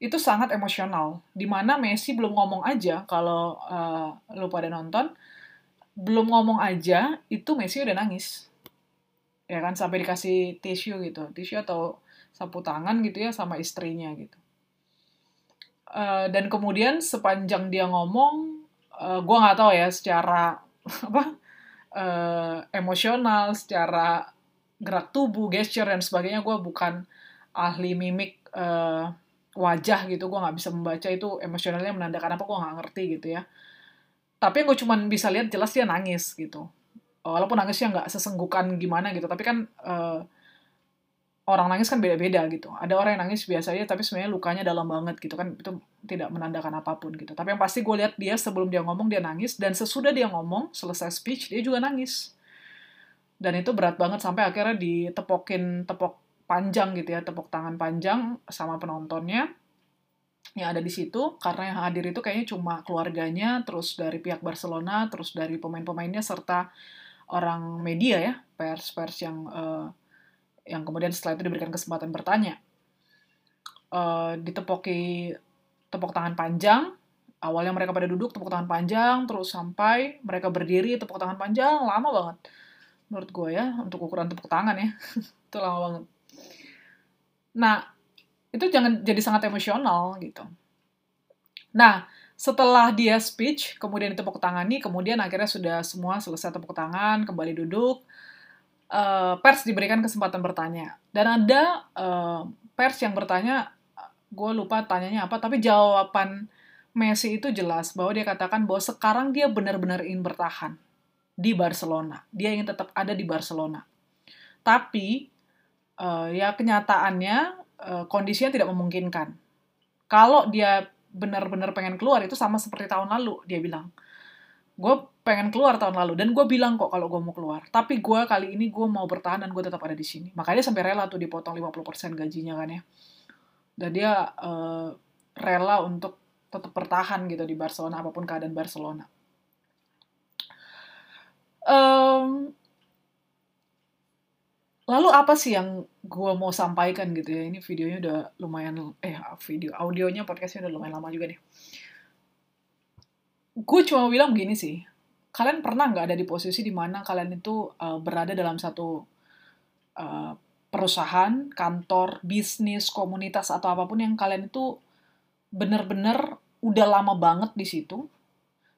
itu 0.00 0.16
sangat 0.16 0.56
emosional. 0.56 1.20
Di 1.36 1.44
mana 1.44 1.76
Messi 1.76 2.16
belum 2.16 2.32
ngomong 2.32 2.62
aja 2.64 3.04
kalau 3.04 3.60
uh, 3.68 4.16
lu 4.32 4.48
pada 4.48 4.72
nonton, 4.72 5.12
belum 5.92 6.32
ngomong 6.32 6.58
aja 6.62 7.20
itu 7.28 7.52
Messi 7.52 7.84
udah 7.84 7.92
nangis. 7.92 8.48
Ya 9.44 9.60
kan 9.60 9.76
sampai 9.76 10.00
dikasih 10.00 10.62
tisu 10.64 11.04
gitu, 11.04 11.28
tisu 11.36 11.60
atau 11.60 12.00
sapu 12.32 12.64
tangan 12.64 13.02
gitu 13.04 13.22
ya 13.24 13.30
sama 13.30 13.60
istrinya 13.60 14.10
gitu. 14.16 14.36
Uh, 15.90 16.30
dan 16.30 16.46
kemudian 16.46 17.02
sepanjang 17.02 17.66
dia 17.66 17.84
ngomong, 17.90 18.62
uh, 18.94 19.18
gue 19.18 19.36
nggak 19.42 19.58
tahu 19.58 19.70
ya 19.74 19.88
secara 19.90 20.62
apa 21.10 21.24
uh, 21.94 22.56
emosional, 22.70 23.52
secara 23.58 24.30
gerak 24.80 25.12
tubuh, 25.12 25.50
gesture 25.50 25.90
dan 25.90 26.00
sebagainya 26.00 26.40
gue 26.40 26.56
bukan 26.62 27.04
ahli 27.52 27.98
mimik 27.98 28.40
uh, 28.54 29.10
wajah 29.58 30.06
gitu 30.06 30.30
gue 30.30 30.38
nggak 30.38 30.56
bisa 30.56 30.70
membaca 30.70 31.08
itu 31.10 31.28
emosionalnya 31.42 31.90
menandakan 31.90 32.38
apa 32.38 32.42
gue 32.46 32.56
nggak 32.62 32.76
ngerti 32.78 33.02
gitu 33.18 33.26
ya 33.34 33.42
tapi 34.40 34.62
gue 34.64 34.76
cuman 34.78 35.10
bisa 35.10 35.28
lihat 35.28 35.50
jelas 35.50 35.74
dia 35.74 35.84
nangis 35.84 36.32
gitu 36.38 36.70
walaupun 37.26 37.58
nangisnya 37.58 37.92
nggak 37.92 38.08
sesenggukan 38.08 38.78
gimana 38.78 39.12
gitu 39.12 39.26
tapi 39.26 39.42
kan 39.42 39.66
uh, 39.82 40.24
orang 41.48 41.72
nangis 41.72 41.88
kan 41.88 41.98
beda-beda 41.98 42.44
gitu. 42.52 42.68
Ada 42.76 42.94
orang 42.94 43.16
yang 43.16 43.22
nangis 43.26 43.48
biasa 43.48 43.72
aja 43.72 43.84
tapi 43.88 44.04
sebenarnya 44.04 44.30
lukanya 44.30 44.62
dalam 44.62 44.86
banget 44.86 45.16
gitu 45.18 45.34
kan. 45.34 45.56
Itu 45.56 45.80
tidak 46.04 46.28
menandakan 46.28 46.80
apa 46.80 46.96
pun 47.00 47.16
gitu. 47.16 47.32
Tapi 47.32 47.56
yang 47.56 47.60
pasti 47.60 47.80
gue 47.80 47.96
lihat 47.96 48.14
dia 48.20 48.36
sebelum 48.36 48.68
dia 48.68 48.84
ngomong 48.84 49.08
dia 49.08 49.22
nangis. 49.24 49.56
Dan 49.56 49.72
sesudah 49.72 50.12
dia 50.12 50.28
ngomong 50.28 50.70
selesai 50.76 51.10
speech 51.10 51.50
dia 51.50 51.64
juga 51.64 51.80
nangis. 51.80 52.36
Dan 53.40 53.56
itu 53.56 53.72
berat 53.72 53.96
banget 53.96 54.20
sampai 54.20 54.44
akhirnya 54.44 54.76
ditepokin 54.76 55.88
tepok 55.88 56.20
panjang 56.44 56.92
gitu 56.98 57.16
ya, 57.16 57.24
tepuk 57.24 57.48
tangan 57.48 57.80
panjang 57.80 58.36
sama 58.50 58.76
penontonnya 58.76 59.48
yang 60.52 60.76
ada 60.76 60.82
di 60.84 60.92
situ. 60.92 61.40
Karena 61.40 61.72
yang 61.72 61.78
hadir 61.80 62.04
itu 62.12 62.20
kayaknya 62.20 62.46
cuma 62.52 62.84
keluarganya, 62.84 63.64
terus 63.64 63.96
dari 63.96 64.20
pihak 64.20 64.44
Barcelona, 64.44 65.08
terus 65.08 65.32
dari 65.32 65.56
pemain-pemainnya 65.56 66.20
serta 66.20 66.68
orang 67.32 67.80
media 67.80 68.18
ya, 68.20 68.34
pers-pers 68.60 69.24
yang 69.24 69.46
uh, 69.48 69.86
yang 70.70 70.86
kemudian 70.86 71.10
setelah 71.10 71.34
itu 71.34 71.50
diberikan 71.50 71.74
kesempatan 71.74 72.14
bertanya. 72.14 72.62
Uh, 73.90 74.38
ditepoki 74.38 75.34
tepuk 75.90 76.14
tangan 76.14 76.38
panjang, 76.38 76.94
awalnya 77.42 77.74
mereka 77.74 77.90
pada 77.90 78.06
duduk 78.06 78.30
tepuk 78.30 78.46
tangan 78.46 78.70
panjang, 78.70 79.26
terus 79.26 79.50
sampai 79.50 80.22
mereka 80.22 80.46
berdiri 80.46 80.94
tepuk 80.94 81.18
tangan 81.18 81.34
panjang, 81.34 81.82
lama 81.82 82.08
banget. 82.14 82.36
Menurut 83.10 83.30
gue 83.34 83.48
ya 83.50 83.74
untuk 83.82 84.06
ukuran 84.06 84.30
tepuk 84.30 84.46
tangan 84.46 84.78
ya. 84.78 84.94
Itu 85.50 85.58
lama 85.58 85.78
banget. 85.82 86.04
Nah, 87.58 87.82
itu 88.54 88.66
jangan 88.70 89.02
jadi 89.02 89.18
sangat 89.22 89.50
emosional 89.50 90.18
gitu. 90.22 90.46
Nah, 91.74 92.06
setelah 92.34 92.90
dia 92.90 93.18
speech, 93.18 93.78
kemudian 93.78 94.14
ditepuk 94.14 94.42
tangani, 94.42 94.82
kemudian 94.82 95.18
akhirnya 95.22 95.46
sudah 95.46 95.76
semua 95.86 96.18
selesai 96.18 96.54
tepuk 96.54 96.74
tangan, 96.74 97.22
kembali 97.26 97.52
duduk, 97.62 98.02
uh, 98.90 99.38
pers 99.40 99.64
diberikan 99.64 100.02
kesempatan 100.02 100.42
bertanya. 100.42 100.98
Dan 101.14 101.26
ada 101.26 101.86
uh, 101.94 102.42
pers 102.74 103.00
yang 103.00 103.14
bertanya, 103.14 103.72
gue 104.30 104.50
lupa 104.52 104.84
tanyanya 104.84 105.26
apa, 105.26 105.38
tapi 105.38 105.62
jawaban 105.62 106.50
Messi 106.90 107.38
itu 107.38 107.54
jelas 107.54 107.94
bahwa 107.94 108.10
dia 108.18 108.26
katakan 108.26 108.66
bahwa 108.66 108.82
sekarang 108.82 109.26
dia 109.30 109.46
benar-benar 109.46 110.02
ingin 110.02 110.26
bertahan 110.26 110.74
di 111.38 111.54
Barcelona. 111.54 112.26
Dia 112.34 112.50
ingin 112.50 112.66
tetap 112.66 112.90
ada 112.98 113.14
di 113.14 113.22
Barcelona. 113.22 113.86
Tapi 114.66 115.30
uh, 116.02 116.26
ya 116.34 116.50
kenyataannya 116.58 117.38
uh, 117.78 118.04
kondisinya 118.10 118.50
tidak 118.50 118.74
memungkinkan. 118.74 119.38
Kalau 120.10 120.50
dia 120.50 120.90
benar-benar 121.14 121.70
pengen 121.70 121.94
keluar 121.94 122.22
itu 122.26 122.34
sama 122.34 122.58
seperti 122.58 122.86
tahun 122.86 123.10
lalu 123.10 123.42
dia 123.46 123.58
bilang 123.58 123.90
gue 124.78 124.94
pengen 125.30 125.54
keluar 125.54 125.78
tahun 125.78 125.94
lalu. 125.94 126.18
Dan 126.18 126.34
gue 126.34 126.42
bilang 126.50 126.74
kok 126.74 126.90
kalau 126.90 127.06
gue 127.06 127.20
mau 127.22 127.30
keluar. 127.30 127.62
Tapi 127.70 128.02
gue 128.02 128.20
kali 128.26 128.58
ini 128.58 128.74
gue 128.74 128.86
mau 128.90 129.06
bertahan 129.06 129.46
dan 129.46 129.54
gue 129.54 129.62
tetap 129.62 129.78
ada 129.86 129.94
di 129.94 130.02
sini. 130.02 130.34
Makanya 130.34 130.66
sampai 130.66 130.82
rela 130.90 131.06
tuh 131.06 131.22
dipotong 131.22 131.54
50% 131.54 132.18
gajinya 132.18 132.58
kan 132.58 132.68
ya. 132.74 132.82
Dan 133.78 133.90
dia 133.94 134.12
uh, 134.42 134.90
rela 135.38 135.86
untuk 135.86 136.18
tetap 136.50 136.74
bertahan 136.74 137.30
gitu 137.30 137.46
di 137.46 137.54
Barcelona 137.54 138.02
apa 138.02 138.10
pun 138.10 138.26
keadaan 138.26 138.50
Barcelona. 138.50 139.06
Um, 141.62 142.50
Lalu 144.90 145.08
apa 145.14 145.38
sih 145.38 145.54
yang 145.54 145.86
gue 146.02 146.32
mau 146.34 146.50
sampaikan 146.50 147.14
gitu 147.14 147.30
ya? 147.30 147.46
Ini 147.46 147.62
videonya 147.62 147.98
udah 148.02 148.18
lumayan, 148.42 148.74
eh 148.98 149.14
video, 149.46 149.70
audionya 149.78 150.26
podcastnya 150.26 150.66
udah 150.66 150.72
lumayan 150.74 150.98
lama 150.98 151.14
juga 151.14 151.30
nih. 151.30 151.38
Gue 153.54 153.86
cuma 153.86 154.10
bilang 154.10 154.34
begini 154.34 154.58
sih, 154.58 154.82
kalian 155.30 155.62
pernah 155.62 155.90
nggak 155.90 156.10
ada 156.10 156.16
di 156.18 156.26
posisi 156.26 156.60
di 156.66 156.74
mana 156.74 157.06
kalian 157.06 157.38
itu 157.38 157.70
uh, 157.70 157.98
berada 158.02 158.34
dalam 158.34 158.58
satu 158.58 159.02
uh, 159.98 160.32
perusahaan, 160.70 161.50
kantor, 161.50 162.22
bisnis, 162.22 162.90
komunitas 162.90 163.50
atau 163.50 163.74
apa 163.74 163.86
pun 163.86 163.98
yang 164.02 164.14
kalian 164.14 164.50
itu 164.50 164.78
bener-bener 165.50 166.38
udah 166.62 166.86
lama 166.86 167.14
banget 167.18 167.50
di 167.58 167.66
situ. 167.66 168.06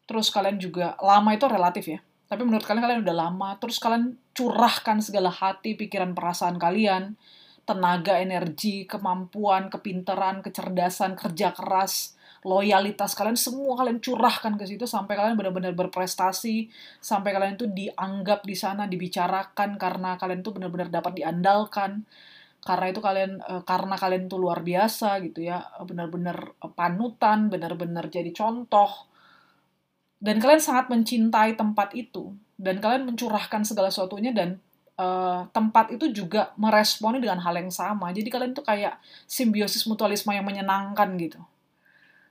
Terus 0.09 0.28
kalian 0.28 0.61
juga 0.61 0.97
lama 1.00 1.32
itu 1.32 1.47
relatif 1.49 1.85
ya 1.88 2.00
tapi 2.32 2.49
menurut 2.49 2.64
kalian 2.64 2.80
kalian 2.80 3.00
udah 3.04 3.16
lama, 3.28 3.61
terus 3.61 3.76
kalian 3.76 4.16
curahkan 4.32 5.04
segala 5.04 5.28
hati, 5.28 5.76
pikiran, 5.76 6.16
perasaan 6.16 6.56
kalian, 6.56 7.21
tenaga, 7.68 8.25
energi, 8.25 8.88
kemampuan, 8.88 9.68
kepintaran, 9.68 10.40
kecerdasan, 10.40 11.12
kerja 11.12 11.52
keras, 11.52 12.16
loyalitas 12.42 13.14
kalian 13.14 13.38
semua 13.38 13.78
kalian 13.78 14.02
curahkan 14.02 14.58
ke 14.58 14.66
situ 14.66 14.82
sampai 14.82 15.14
kalian 15.14 15.38
benar-benar 15.38 15.75
berprestasi, 15.78 16.66
sampai 16.99 17.30
kalian 17.30 17.54
itu 17.54 17.70
dianggap 17.70 18.42
di 18.42 18.56
sana, 18.58 18.90
dibicarakan 18.90 19.78
karena 19.78 20.18
kalian 20.18 20.42
itu 20.42 20.50
benar-benar 20.50 20.90
dapat 20.90 21.22
diandalkan. 21.22 22.02
Karena 22.62 22.87
itu 22.90 23.00
kalian 23.02 23.42
eh, 23.42 23.62
karena 23.66 23.94
kalian 23.99 24.26
itu 24.30 24.37
luar 24.38 24.62
biasa 24.62 25.22
gitu 25.22 25.46
ya, 25.46 25.62
benar-benar 25.87 26.58
panutan, 26.75 27.46
benar-benar 27.46 28.11
jadi 28.11 28.30
contoh. 28.34 28.90
Dan 30.22 30.38
kalian 30.38 30.62
sangat 30.62 30.87
mencintai 30.90 31.58
tempat 31.58 31.94
itu 31.99 32.34
dan 32.58 32.78
kalian 32.78 33.11
mencurahkan 33.11 33.66
segala 33.66 33.90
sesuatunya 33.90 34.30
dan 34.30 34.62
uh, 34.94 35.50
tempat 35.50 35.90
itu 35.90 36.14
juga 36.14 36.54
meresponi 36.54 37.18
dengan 37.18 37.42
hal 37.42 37.58
yang 37.58 37.75
sama. 37.75 38.14
Jadi 38.14 38.30
kalian 38.30 38.54
tuh 38.54 38.62
kayak 38.62 39.02
simbiosis 39.26 39.82
mutualisme 39.90 40.30
yang 40.30 40.46
menyenangkan 40.46 41.11
gitu 41.18 41.42